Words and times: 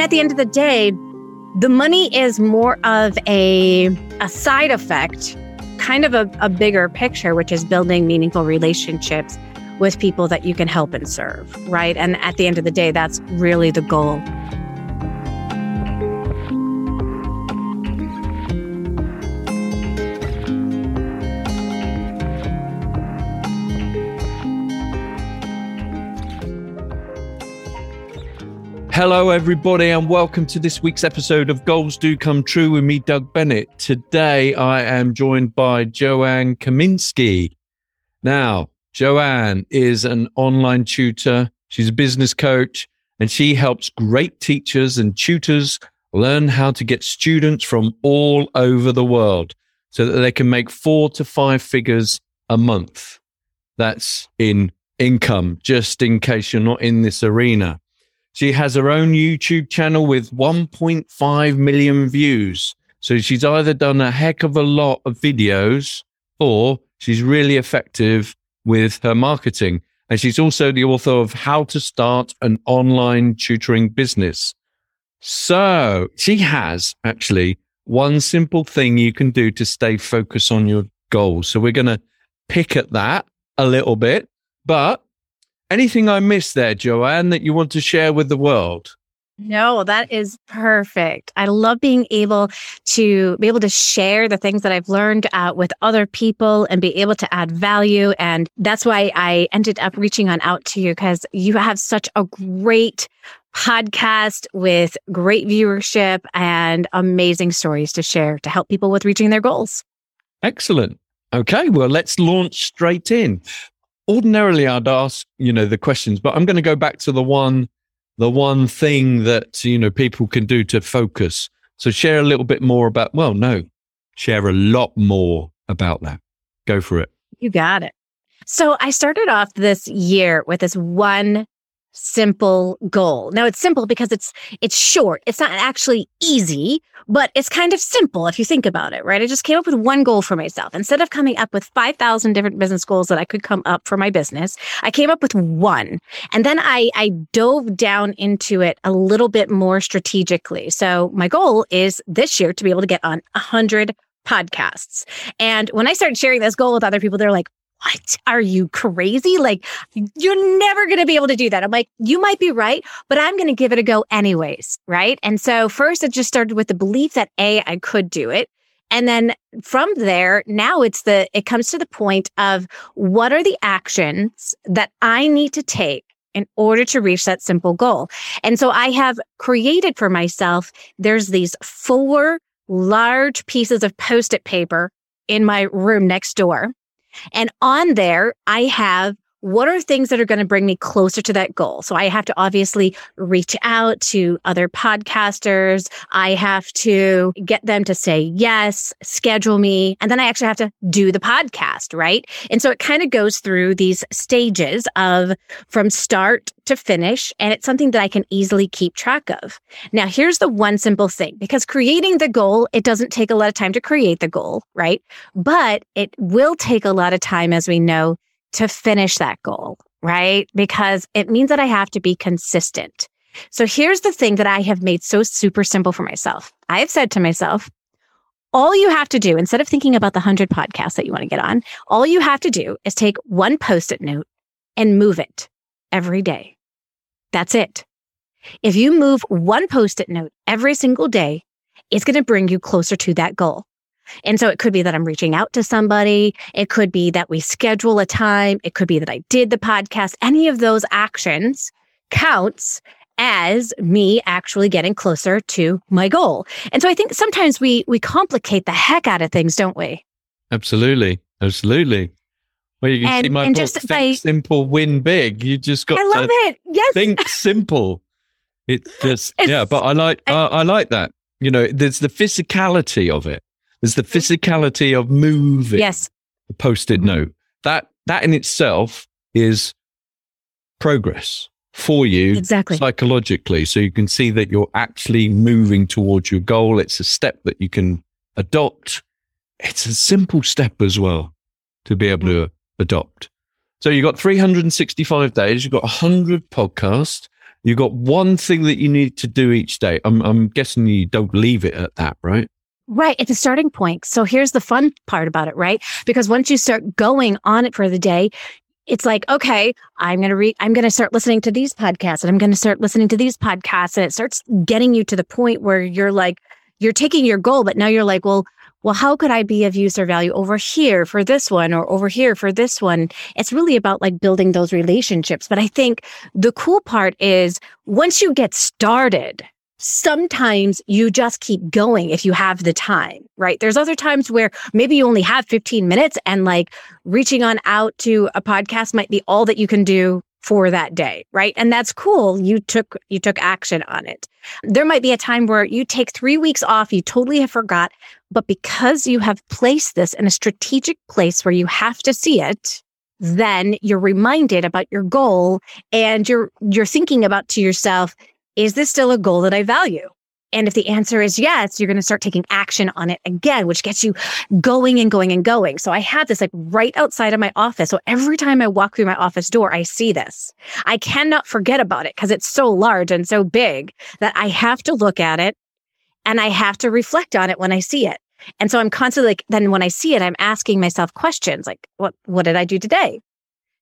And 0.00 0.06
at 0.06 0.10
the 0.12 0.20
end 0.20 0.30
of 0.30 0.38
the 0.38 0.46
day, 0.46 0.92
the 1.58 1.68
money 1.68 2.16
is 2.16 2.40
more 2.40 2.78
of 2.84 3.18
a, 3.26 3.88
a 4.22 4.30
side 4.30 4.70
effect, 4.70 5.36
kind 5.76 6.06
of 6.06 6.14
a, 6.14 6.30
a 6.40 6.48
bigger 6.48 6.88
picture, 6.88 7.34
which 7.34 7.52
is 7.52 7.66
building 7.66 8.06
meaningful 8.06 8.46
relationships 8.46 9.36
with 9.78 9.98
people 9.98 10.26
that 10.26 10.42
you 10.42 10.54
can 10.54 10.68
help 10.68 10.94
and 10.94 11.06
serve, 11.06 11.54
right? 11.68 11.98
And 11.98 12.16
at 12.22 12.38
the 12.38 12.46
end 12.46 12.56
of 12.56 12.64
the 12.64 12.70
day, 12.70 12.92
that's 12.92 13.20
really 13.32 13.70
the 13.70 13.82
goal. 13.82 14.22
Hello, 29.00 29.30
everybody, 29.30 29.88
and 29.88 30.10
welcome 30.10 30.44
to 30.44 30.58
this 30.58 30.82
week's 30.82 31.04
episode 31.04 31.48
of 31.48 31.64
Goals 31.64 31.96
Do 31.96 32.18
Come 32.18 32.44
True 32.44 32.70
with 32.70 32.84
me, 32.84 32.98
Doug 32.98 33.32
Bennett. 33.32 33.70
Today, 33.78 34.52
I 34.54 34.82
am 34.82 35.14
joined 35.14 35.54
by 35.54 35.84
Joanne 35.84 36.54
Kaminski. 36.56 37.56
Now, 38.22 38.68
Joanne 38.92 39.64
is 39.70 40.04
an 40.04 40.28
online 40.36 40.84
tutor, 40.84 41.50
she's 41.68 41.88
a 41.88 41.92
business 41.94 42.34
coach, 42.34 42.86
and 43.18 43.30
she 43.30 43.54
helps 43.54 43.88
great 43.88 44.38
teachers 44.38 44.98
and 44.98 45.16
tutors 45.16 45.80
learn 46.12 46.46
how 46.46 46.70
to 46.72 46.84
get 46.84 47.02
students 47.02 47.64
from 47.64 47.94
all 48.02 48.50
over 48.54 48.92
the 48.92 49.02
world 49.02 49.54
so 49.88 50.04
that 50.04 50.20
they 50.20 50.30
can 50.30 50.50
make 50.50 50.68
four 50.68 51.08
to 51.08 51.24
five 51.24 51.62
figures 51.62 52.20
a 52.50 52.58
month. 52.58 53.18
That's 53.78 54.28
in 54.38 54.72
income, 54.98 55.58
just 55.62 56.02
in 56.02 56.20
case 56.20 56.52
you're 56.52 56.60
not 56.60 56.82
in 56.82 57.00
this 57.00 57.22
arena. 57.22 57.80
She 58.40 58.52
has 58.52 58.74
her 58.74 58.88
own 58.88 59.12
YouTube 59.12 59.68
channel 59.68 60.06
with 60.06 60.30
1.5 60.30 61.58
million 61.58 62.08
views. 62.08 62.74
So 63.00 63.18
she's 63.18 63.44
either 63.44 63.74
done 63.74 64.00
a 64.00 64.10
heck 64.10 64.42
of 64.42 64.56
a 64.56 64.62
lot 64.62 65.02
of 65.04 65.20
videos 65.20 66.02
or 66.38 66.78
she's 66.96 67.22
really 67.22 67.58
effective 67.58 68.34
with 68.64 68.98
her 69.02 69.14
marketing. 69.14 69.82
And 70.08 70.18
she's 70.18 70.38
also 70.38 70.72
the 70.72 70.84
author 70.84 71.10
of 71.10 71.34
How 71.34 71.64
to 71.64 71.78
Start 71.80 72.34
an 72.40 72.58
Online 72.64 73.34
Tutoring 73.34 73.90
Business. 73.90 74.54
So 75.20 76.08
she 76.16 76.38
has 76.38 76.94
actually 77.04 77.58
one 77.84 78.20
simple 78.22 78.64
thing 78.64 78.96
you 78.96 79.12
can 79.12 79.32
do 79.32 79.50
to 79.50 79.66
stay 79.66 79.98
focused 79.98 80.50
on 80.50 80.66
your 80.66 80.84
goals. 81.10 81.46
So 81.48 81.60
we're 81.60 81.72
going 81.72 81.84
to 81.84 82.00
pick 82.48 82.74
at 82.74 82.90
that 82.92 83.26
a 83.58 83.66
little 83.66 83.96
bit, 83.96 84.30
but 84.64 85.04
Anything 85.70 86.08
I 86.08 86.18
missed 86.18 86.54
there, 86.54 86.74
Joanne, 86.74 87.30
that 87.30 87.42
you 87.42 87.52
want 87.52 87.70
to 87.72 87.80
share 87.80 88.12
with 88.12 88.28
the 88.28 88.36
world? 88.36 88.96
No, 89.38 89.84
that 89.84 90.12
is 90.12 90.36
perfect. 90.48 91.32
I 91.36 91.46
love 91.46 91.80
being 91.80 92.06
able 92.10 92.50
to 92.86 93.38
be 93.38 93.48
able 93.48 93.60
to 93.60 93.70
share 93.70 94.28
the 94.28 94.36
things 94.36 94.60
that 94.62 94.72
I've 94.72 94.88
learned 94.88 95.28
uh, 95.32 95.54
with 95.56 95.72
other 95.80 96.06
people 96.06 96.66
and 96.68 96.80
be 96.80 96.94
able 96.96 97.14
to 97.14 97.34
add 97.34 97.50
value. 97.50 98.10
And 98.18 98.50
that's 98.58 98.84
why 98.84 99.10
I 99.14 99.48
ended 99.52 99.78
up 99.78 99.96
reaching 99.96 100.28
on 100.28 100.40
out 100.42 100.64
to 100.66 100.80
you 100.80 100.90
because 100.90 101.24
you 101.32 101.56
have 101.56 101.78
such 101.78 102.06
a 102.16 102.24
great 102.24 103.08
podcast 103.54 104.46
with 104.52 104.98
great 105.10 105.46
viewership 105.46 106.20
and 106.34 106.86
amazing 106.92 107.52
stories 107.52 107.92
to 107.92 108.02
share 108.02 108.38
to 108.40 108.50
help 108.50 108.68
people 108.68 108.90
with 108.90 109.04
reaching 109.04 109.30
their 109.30 109.40
goals. 109.40 109.84
Excellent. 110.42 110.98
Okay, 111.32 111.70
well, 111.70 111.88
let's 111.88 112.18
launch 112.18 112.66
straight 112.66 113.10
in 113.10 113.40
ordinarily 114.10 114.66
I'd 114.66 114.88
ask, 114.88 115.26
you 115.38 115.52
know, 115.52 115.64
the 115.64 115.78
questions, 115.78 116.20
but 116.20 116.34
I'm 116.36 116.44
going 116.44 116.56
to 116.56 116.62
go 116.62 116.76
back 116.76 116.98
to 116.98 117.12
the 117.12 117.22
one, 117.22 117.68
the 118.18 118.28
one 118.28 118.66
thing 118.66 119.24
that, 119.24 119.64
you 119.64 119.78
know, 119.78 119.90
people 119.90 120.26
can 120.26 120.46
do 120.46 120.64
to 120.64 120.80
focus. 120.80 121.48
So 121.76 121.90
share 121.90 122.18
a 122.18 122.24
little 122.24 122.44
bit 122.44 122.60
more 122.60 122.88
about, 122.88 123.14
well, 123.14 123.34
no, 123.34 123.62
share 124.16 124.48
a 124.48 124.52
lot 124.52 124.92
more 124.96 125.50
about 125.68 126.02
that. 126.02 126.20
Go 126.66 126.80
for 126.80 127.00
it. 127.00 127.10
You 127.38 127.50
got 127.50 127.82
it. 127.82 127.92
So 128.46 128.76
I 128.80 128.90
started 128.90 129.28
off 129.28 129.54
this 129.54 129.86
year 129.86 130.44
with 130.46 130.60
this 130.60 130.76
one 130.76 131.46
simple 131.92 132.78
goal. 132.88 133.30
Now 133.32 133.46
it's 133.46 133.58
simple 133.58 133.86
because 133.86 134.12
it's 134.12 134.32
it's 134.60 134.76
short. 134.76 135.22
It's 135.26 135.40
not 135.40 135.50
actually 135.52 136.08
easy, 136.20 136.82
but 137.08 137.30
it's 137.34 137.48
kind 137.48 137.72
of 137.72 137.80
simple 137.80 138.26
if 138.26 138.38
you 138.38 138.44
think 138.44 138.66
about 138.66 138.92
it, 138.92 139.04
right? 139.04 139.22
I 139.22 139.26
just 139.26 139.44
came 139.44 139.58
up 139.58 139.66
with 139.66 139.74
one 139.74 140.02
goal 140.02 140.22
for 140.22 140.36
myself. 140.36 140.74
Instead 140.74 141.00
of 141.00 141.10
coming 141.10 141.36
up 141.38 141.52
with 141.52 141.64
5,000 141.64 142.32
different 142.32 142.58
business 142.58 142.84
goals 142.84 143.08
that 143.08 143.18
I 143.18 143.24
could 143.24 143.42
come 143.42 143.62
up 143.66 143.86
for 143.86 143.96
my 143.96 144.10
business, 144.10 144.56
I 144.82 144.90
came 144.90 145.10
up 145.10 145.22
with 145.22 145.34
one. 145.34 145.98
And 146.32 146.44
then 146.44 146.58
I 146.60 146.90
I 146.94 147.10
dove 147.32 147.76
down 147.76 148.12
into 148.14 148.60
it 148.60 148.78
a 148.84 148.92
little 148.92 149.28
bit 149.28 149.50
more 149.50 149.80
strategically. 149.80 150.70
So 150.70 151.10
my 151.14 151.28
goal 151.28 151.66
is 151.70 152.02
this 152.06 152.40
year 152.40 152.52
to 152.52 152.64
be 152.64 152.70
able 152.70 152.82
to 152.82 152.86
get 152.86 153.04
on 153.04 153.22
100 153.32 153.94
podcasts. 154.26 155.04
And 155.38 155.68
when 155.70 155.88
I 155.88 155.92
started 155.94 156.16
sharing 156.16 156.40
this 156.40 156.54
goal 156.54 156.74
with 156.74 156.84
other 156.84 157.00
people, 157.00 157.18
they're 157.18 157.32
like, 157.32 157.48
what? 157.82 158.16
Are 158.26 158.40
you 158.40 158.68
crazy? 158.68 159.38
Like, 159.38 159.66
you're 160.16 160.58
never 160.58 160.86
going 160.86 160.98
to 160.98 161.06
be 161.06 161.16
able 161.16 161.28
to 161.28 161.36
do 161.36 161.50
that. 161.50 161.64
I'm 161.64 161.70
like, 161.70 161.88
you 161.98 162.20
might 162.20 162.38
be 162.38 162.50
right, 162.50 162.84
but 163.08 163.18
I'm 163.18 163.36
going 163.36 163.48
to 163.48 163.54
give 163.54 163.72
it 163.72 163.78
a 163.78 163.82
go 163.82 164.04
anyways. 164.10 164.78
Right. 164.86 165.18
And 165.22 165.40
so 165.40 165.68
first 165.68 166.04
it 166.04 166.12
just 166.12 166.28
started 166.28 166.54
with 166.54 166.68
the 166.68 166.74
belief 166.74 167.14
that 167.14 167.30
A, 167.38 167.62
I 167.66 167.76
could 167.76 168.10
do 168.10 168.30
it. 168.30 168.48
And 168.90 169.06
then 169.06 169.34
from 169.62 169.88
there, 169.94 170.42
now 170.46 170.82
it's 170.82 171.02
the, 171.02 171.28
it 171.32 171.46
comes 171.46 171.70
to 171.70 171.78
the 171.78 171.86
point 171.86 172.30
of 172.38 172.66
what 172.94 173.32
are 173.32 173.42
the 173.42 173.56
actions 173.62 174.54
that 174.64 174.90
I 175.00 175.28
need 175.28 175.52
to 175.52 175.62
take 175.62 176.04
in 176.34 176.46
order 176.56 176.84
to 176.84 177.00
reach 177.00 177.24
that 177.24 177.42
simple 177.42 177.74
goal. 177.74 178.08
And 178.42 178.58
so 178.58 178.70
I 178.70 178.90
have 178.90 179.18
created 179.38 179.96
for 179.96 180.10
myself, 180.10 180.72
there's 180.98 181.28
these 181.28 181.54
four 181.62 182.40
large 182.68 183.46
pieces 183.46 183.82
of 183.82 183.96
post-it 183.96 184.44
paper 184.44 184.90
in 185.28 185.44
my 185.44 185.62
room 185.72 186.06
next 186.06 186.36
door. 186.36 186.72
And 187.32 187.50
on 187.60 187.94
there, 187.94 188.34
I 188.46 188.62
have 188.62 189.16
what 189.40 189.68
are 189.68 189.80
things 189.80 190.08
that 190.08 190.20
are 190.20 190.24
going 190.24 190.38
to 190.38 190.44
bring 190.44 190.66
me 190.66 190.76
closer 190.76 191.22
to 191.22 191.32
that 191.32 191.54
goal? 191.54 191.82
So 191.82 191.94
I 191.94 192.08
have 192.08 192.24
to 192.26 192.34
obviously 192.36 192.96
reach 193.16 193.56
out 193.62 194.00
to 194.00 194.38
other 194.44 194.68
podcasters. 194.68 195.88
I 196.12 196.30
have 196.34 196.66
to 196.74 197.32
get 197.44 197.64
them 197.64 197.84
to 197.84 197.94
say 197.94 198.20
yes, 198.20 198.92
schedule 199.02 199.58
me, 199.58 199.96
and 200.00 200.10
then 200.10 200.20
I 200.20 200.26
actually 200.26 200.48
have 200.48 200.56
to 200.58 200.72
do 200.88 201.12
the 201.12 201.20
podcast, 201.20 201.96
right? 201.96 202.26
And 202.50 202.60
so 202.60 202.70
it 202.70 202.78
kind 202.78 203.02
of 203.02 203.10
goes 203.10 203.38
through 203.38 203.74
these 203.74 204.04
stages 204.12 204.86
of 204.96 205.32
from 205.68 205.90
start 205.90 206.52
to 206.66 206.76
finish. 206.76 207.32
And 207.38 207.52
it's 207.52 207.66
something 207.66 207.90
that 207.92 208.02
I 208.02 208.08
can 208.08 208.24
easily 208.30 208.68
keep 208.68 208.94
track 208.94 209.30
of. 209.42 209.60
Now, 209.92 210.06
here's 210.06 210.38
the 210.38 210.48
one 210.48 210.78
simple 210.78 211.08
thing 211.08 211.36
because 211.38 211.64
creating 211.66 212.18
the 212.18 212.28
goal, 212.28 212.68
it 212.72 212.84
doesn't 212.84 213.10
take 213.10 213.30
a 213.30 213.34
lot 213.34 213.48
of 213.48 213.54
time 213.54 213.72
to 213.72 213.80
create 213.80 214.20
the 214.20 214.28
goal, 214.28 214.62
right? 214.74 215.02
But 215.34 215.84
it 215.94 216.14
will 216.18 216.54
take 216.54 216.84
a 216.84 216.92
lot 216.92 217.12
of 217.12 217.20
time, 217.20 217.52
as 217.52 217.66
we 217.66 217.80
know, 217.80 218.16
to 218.52 218.68
finish 218.68 219.18
that 219.18 219.40
goal, 219.42 219.78
right? 220.02 220.48
Because 220.54 221.06
it 221.14 221.30
means 221.30 221.48
that 221.48 221.60
I 221.60 221.66
have 221.66 221.90
to 221.90 222.00
be 222.00 222.16
consistent. 222.16 223.08
So 223.50 223.66
here's 223.66 224.00
the 224.00 224.12
thing 224.12 224.36
that 224.36 224.46
I 224.46 224.60
have 224.60 224.82
made 224.82 225.02
so 225.02 225.22
super 225.22 225.64
simple 225.64 225.92
for 225.92 226.02
myself. 226.02 226.52
I 226.68 226.80
have 226.80 226.90
said 226.90 227.10
to 227.12 227.20
myself, 227.20 227.70
all 228.52 228.74
you 228.74 228.90
have 228.90 229.08
to 229.10 229.20
do, 229.20 229.36
instead 229.36 229.60
of 229.60 229.68
thinking 229.68 229.94
about 229.94 230.12
the 230.12 230.18
100 230.18 230.50
podcasts 230.50 230.94
that 230.94 231.06
you 231.06 231.12
want 231.12 231.22
to 231.22 231.28
get 231.28 231.38
on, 231.38 231.62
all 231.86 232.04
you 232.04 232.20
have 232.20 232.40
to 232.40 232.50
do 232.50 232.76
is 232.84 232.94
take 232.94 233.16
one 233.24 233.56
post 233.56 233.92
it 233.92 234.00
note 234.00 234.26
and 234.76 234.98
move 234.98 235.20
it 235.20 235.48
every 235.92 236.22
day. 236.22 236.56
That's 237.32 237.54
it. 237.54 237.84
If 238.62 238.74
you 238.74 238.98
move 238.98 239.22
one 239.28 239.68
post 239.68 240.00
it 240.00 240.08
note 240.08 240.32
every 240.46 240.74
single 240.74 241.06
day, 241.06 241.44
it's 241.90 242.04
going 242.04 242.16
to 242.16 242.24
bring 242.24 242.48
you 242.48 242.58
closer 242.58 242.96
to 242.96 243.14
that 243.14 243.36
goal. 243.36 243.64
And 244.24 244.38
so 244.38 244.48
it 244.48 244.58
could 244.58 244.72
be 244.72 244.82
that 244.82 244.94
I'm 244.94 245.04
reaching 245.04 245.34
out 245.34 245.52
to 245.54 245.62
somebody. 245.62 246.34
It 246.54 246.68
could 246.68 246.92
be 246.92 247.10
that 247.10 247.30
we 247.30 247.40
schedule 247.40 247.98
a 247.98 248.06
time. 248.06 248.60
It 248.64 248.74
could 248.74 248.88
be 248.88 248.98
that 248.98 249.10
I 249.10 249.22
did 249.28 249.50
the 249.50 249.58
podcast. 249.58 250.14
Any 250.22 250.48
of 250.48 250.58
those 250.58 250.84
actions 250.90 251.72
counts 252.10 252.80
as 253.18 253.72
me 253.78 254.20
actually 254.26 254.68
getting 254.68 254.94
closer 254.94 255.40
to 255.40 255.80
my 255.90 256.08
goal. 256.08 256.46
And 256.72 256.82
so 256.82 256.88
I 256.88 256.94
think 256.94 257.12
sometimes 257.12 257.60
we 257.60 257.84
we 257.86 257.98
complicate 257.98 258.64
the 258.64 258.72
heck 258.72 259.06
out 259.06 259.22
of 259.22 259.30
things, 259.30 259.56
don't 259.56 259.76
we? 259.76 260.04
Absolutely. 260.50 261.20
Absolutely. 261.40 262.10
Well, 262.80 262.90
you 262.90 263.06
can 263.06 263.12
and, 263.12 263.24
see 263.26 263.28
my 263.28 263.46
book, 263.46 263.56
just 263.56 263.74
think 263.74 263.88
by, 263.88 264.12
simple, 264.12 264.66
win 264.66 265.00
big. 265.00 265.44
You 265.44 265.58
just 265.58 265.86
got 265.86 265.98
I 265.98 266.02
love 266.02 266.28
it. 266.30 266.58
Yes. 266.64 266.94
Think 266.94 267.28
simple. 267.28 268.02
It 268.66 268.88
just 269.02 269.34
yeah, 269.38 269.64
but 269.64 269.80
I 269.80 269.92
like 269.92 270.22
I, 270.26 270.46
I 270.46 270.62
like 270.62 270.88
that. 270.90 271.12
You 271.40 271.50
know, 271.50 271.66
there's 271.66 271.98
the 271.98 272.08
physicality 272.08 273.10
of 273.10 273.26
it. 273.26 273.42
There's 273.80 273.94
the 273.94 274.02
mm-hmm. 274.02 274.18
physicality 274.18 274.98
of 274.98 275.10
moving. 275.10 275.78
Yes. 275.78 276.10
The 276.48 276.54
post-it 276.54 277.00
mm-hmm. 277.00 277.06
note. 277.06 277.34
That 277.64 277.88
that 278.06 278.24
in 278.24 278.34
itself 278.34 279.06
is 279.34 279.74
progress 280.78 281.48
for 281.74 282.06
you 282.06 282.34
exactly 282.34 282.76
psychologically. 282.76 283.64
So 283.64 283.80
you 283.80 283.92
can 283.92 284.08
see 284.08 284.30
that 284.30 284.50
you're 284.50 284.70
actually 284.74 285.28
moving 285.28 285.86
towards 285.86 286.30
your 286.30 286.40
goal. 286.40 286.78
It's 286.78 287.00
a 287.00 287.04
step 287.04 287.40
that 287.44 287.60
you 287.60 287.68
can 287.68 288.02
adopt. 288.36 289.02
It's 289.58 289.86
a 289.86 289.94
simple 289.94 290.42
step 290.42 290.80
as 290.80 290.98
well 290.98 291.34
to 291.84 291.96
be 291.96 292.08
able 292.08 292.28
mm. 292.28 292.46
to 292.46 292.52
adopt. 292.78 293.30
So 293.82 293.90
you've 293.90 294.04
got 294.04 294.18
365 294.18 295.32
days, 295.32 295.64
you've 295.64 295.72
got 295.72 295.82
100 295.82 296.50
podcasts, 296.50 297.28
You've 297.62 297.78
got 297.78 297.92
one 297.92 298.36
thing 298.36 298.62
that 298.62 298.78
you 298.78 298.88
need 298.88 299.16
to 299.18 299.26
do 299.26 299.52
each 299.52 299.78
day. 299.78 300.00
I'm, 300.04 300.22
I'm 300.22 300.48
guessing 300.48 300.86
you 300.86 301.06
don't 301.06 301.34
leave 301.34 301.64
it 301.64 301.74
at 301.74 301.94
that, 301.96 302.16
right? 302.22 302.48
Right. 302.92 303.14
It's 303.20 303.30
a 303.30 303.36
starting 303.36 303.70
point. 303.70 304.04
So 304.04 304.24
here's 304.24 304.50
the 304.50 304.60
fun 304.60 304.92
part 305.06 305.28
about 305.28 305.46
it, 305.46 305.54
right? 305.54 305.80
Because 306.06 306.28
once 306.28 306.50
you 306.50 306.56
start 306.56 306.96
going 306.96 307.36
on 307.44 307.64
it 307.64 307.72
for 307.72 307.88
the 307.88 308.00
day, 308.00 308.30
it's 308.88 309.06
like, 309.06 309.24
okay, 309.28 309.72
I'm 309.98 310.18
going 310.18 310.30
to 310.30 310.36
read, 310.36 310.56
I'm 310.58 310.72
going 310.72 310.84
to 310.84 310.90
start 310.90 311.12
listening 311.12 311.40
to 311.42 311.52
these 311.52 311.72
podcasts 311.72 312.24
and 312.24 312.30
I'm 312.30 312.38
going 312.38 312.50
to 312.50 312.56
start 312.56 312.80
listening 312.80 313.06
to 313.06 313.16
these 313.16 313.36
podcasts. 313.36 313.96
And 313.96 314.04
it 314.04 314.12
starts 314.12 314.42
getting 314.64 314.92
you 314.92 315.04
to 315.04 315.14
the 315.14 315.22
point 315.22 315.62
where 315.62 315.80
you're 315.80 316.10
like, 316.10 316.40
you're 316.80 316.92
taking 316.92 317.24
your 317.24 317.38
goal, 317.38 317.62
but 317.62 317.76
now 317.76 317.86
you're 317.86 318.02
like, 318.02 318.24
well, 318.24 318.44
well, 318.82 318.94
how 318.94 319.14
could 319.14 319.30
I 319.30 319.44
be 319.44 319.64
of 319.66 319.76
use 319.76 319.96
or 319.96 320.04
value 320.04 320.32
over 320.32 320.56
here 320.56 321.06
for 321.06 321.22
this 321.22 321.48
one 321.48 321.72
or 321.72 321.88
over 321.88 322.08
here 322.08 322.34
for 322.34 322.50
this 322.50 322.82
one? 322.82 323.08
It's 323.36 323.52
really 323.52 323.76
about 323.76 324.02
like 324.02 324.18
building 324.18 324.50
those 324.50 324.72
relationships. 324.72 325.46
But 325.46 325.60
I 325.60 325.68
think 325.68 326.04
the 326.34 326.50
cool 326.50 326.80
part 326.80 327.14
is 327.20 327.60
once 327.86 328.20
you 328.20 328.34
get 328.34 328.52
started, 328.52 329.44
sometimes 329.80 330.82
you 330.86 331.10
just 331.10 331.40
keep 331.40 331.70
going 331.70 332.10
if 332.10 332.24
you 332.24 332.32
have 332.32 332.64
the 332.64 332.72
time, 332.72 333.24
right? 333.36 333.58
There's 333.60 333.76
other 333.76 333.94
times 333.94 334.30
where 334.30 334.50
maybe 334.72 334.96
you 334.96 335.06
only 335.06 335.22
have 335.22 335.46
15 335.46 335.88
minutes 335.88 336.18
and 336.26 336.44
like 336.44 336.74
reaching 337.04 337.42
on 337.42 337.58
out 337.64 337.96
to 337.98 338.28
a 338.34 338.42
podcast 338.42 338.94
might 338.94 339.08
be 339.08 339.22
all 339.26 339.44
that 339.46 339.58
you 339.58 339.66
can 339.66 339.84
do 339.84 340.22
for 340.42 340.70
that 340.70 340.94
day, 340.94 341.24
right? 341.32 341.52
And 341.56 341.72
that's 341.72 341.92
cool. 341.92 342.40
You 342.40 342.60
took, 342.60 342.96
you 343.08 343.18
took 343.18 343.38
action 343.40 343.82
on 343.84 344.06
it. 344.06 344.26
There 344.62 344.86
might 344.86 345.02
be 345.02 345.12
a 345.12 345.18
time 345.18 345.46
where 345.46 345.64
you 345.64 345.84
take 345.84 346.12
three 346.12 346.38
weeks 346.38 346.62
off, 346.62 346.92
you 346.92 347.02
totally 347.02 347.40
have 347.40 347.50
forgot, 347.50 347.92
but 348.30 348.46
because 348.46 349.06
you 349.06 349.18
have 349.18 349.46
placed 349.48 349.96
this 349.96 350.14
in 350.14 350.26
a 350.26 350.30
strategic 350.30 350.98
place 351.08 351.44
where 351.44 351.52
you 351.52 351.66
have 351.66 351.98
to 351.98 352.14
see 352.14 352.40
it, 352.40 352.82
then 353.18 353.76
you're 353.82 353.98
reminded 353.98 354.64
about 354.64 354.86
your 354.90 355.02
goal 355.02 355.60
and 355.92 356.26
you're, 356.26 356.50
you're 356.70 356.86
thinking 356.86 357.22
about 357.22 357.48
to 357.48 357.60
yourself, 357.60 358.16
is 358.56 358.74
this 358.74 358.90
still 358.90 359.10
a 359.10 359.18
goal 359.18 359.42
that 359.42 359.54
I 359.54 359.62
value? 359.62 360.08
And 360.52 360.66
if 360.66 360.74
the 360.74 360.88
answer 360.88 361.22
is 361.22 361.38
yes, 361.38 361.78
you're 361.78 361.86
going 361.86 361.96
to 361.96 362.02
start 362.02 362.20
taking 362.20 362.44
action 362.50 362.90
on 362.96 363.10
it 363.10 363.20
again, 363.24 363.66
which 363.66 363.82
gets 363.82 364.02
you 364.02 364.14
going 364.60 364.98
and 364.98 365.10
going 365.10 365.30
and 365.30 365.44
going. 365.44 365.78
So 365.78 365.92
I 365.92 366.00
have 366.00 366.26
this 366.26 366.40
like 366.40 366.50
right 366.52 366.96
outside 366.96 367.32
of 367.32 367.40
my 367.40 367.52
office. 367.54 367.88
So 367.88 368.00
every 368.06 368.36
time 368.36 368.60
I 368.60 368.66
walk 368.66 368.96
through 368.96 369.04
my 369.04 369.14
office 369.14 369.48
door, 369.48 369.72
I 369.72 369.84
see 369.84 370.12
this. 370.12 370.52
I 370.86 370.98
cannot 370.98 371.46
forget 371.46 371.78
about 371.78 372.06
it 372.06 372.16
because 372.16 372.30
it's 372.30 372.48
so 372.48 372.68
large 372.68 373.10
and 373.10 373.28
so 373.28 373.44
big 373.44 373.92
that 374.18 374.36
I 374.36 374.48
have 374.48 374.82
to 374.84 374.94
look 374.94 375.20
at 375.20 375.38
it 375.38 375.56
and 376.24 376.40
I 376.40 376.48
have 376.48 376.76
to 376.78 376.90
reflect 376.90 377.36
on 377.36 377.48
it 377.50 377.58
when 377.58 377.72
I 377.72 377.80
see 377.80 378.06
it. 378.06 378.18
And 378.58 378.70
so 378.70 378.80
I'm 378.80 378.90
constantly 378.90 379.30
like, 379.30 379.44
then 379.50 379.70
when 379.70 379.82
I 379.82 379.88
see 379.88 380.14
it, 380.14 380.22
I'm 380.22 380.36
asking 380.38 380.80
myself 380.80 381.14
questions 381.14 381.66
like, 381.66 381.86
what, 381.98 382.14
what 382.24 382.44
did 382.44 382.56
I 382.56 382.64
do 382.64 382.78
today? 382.78 383.20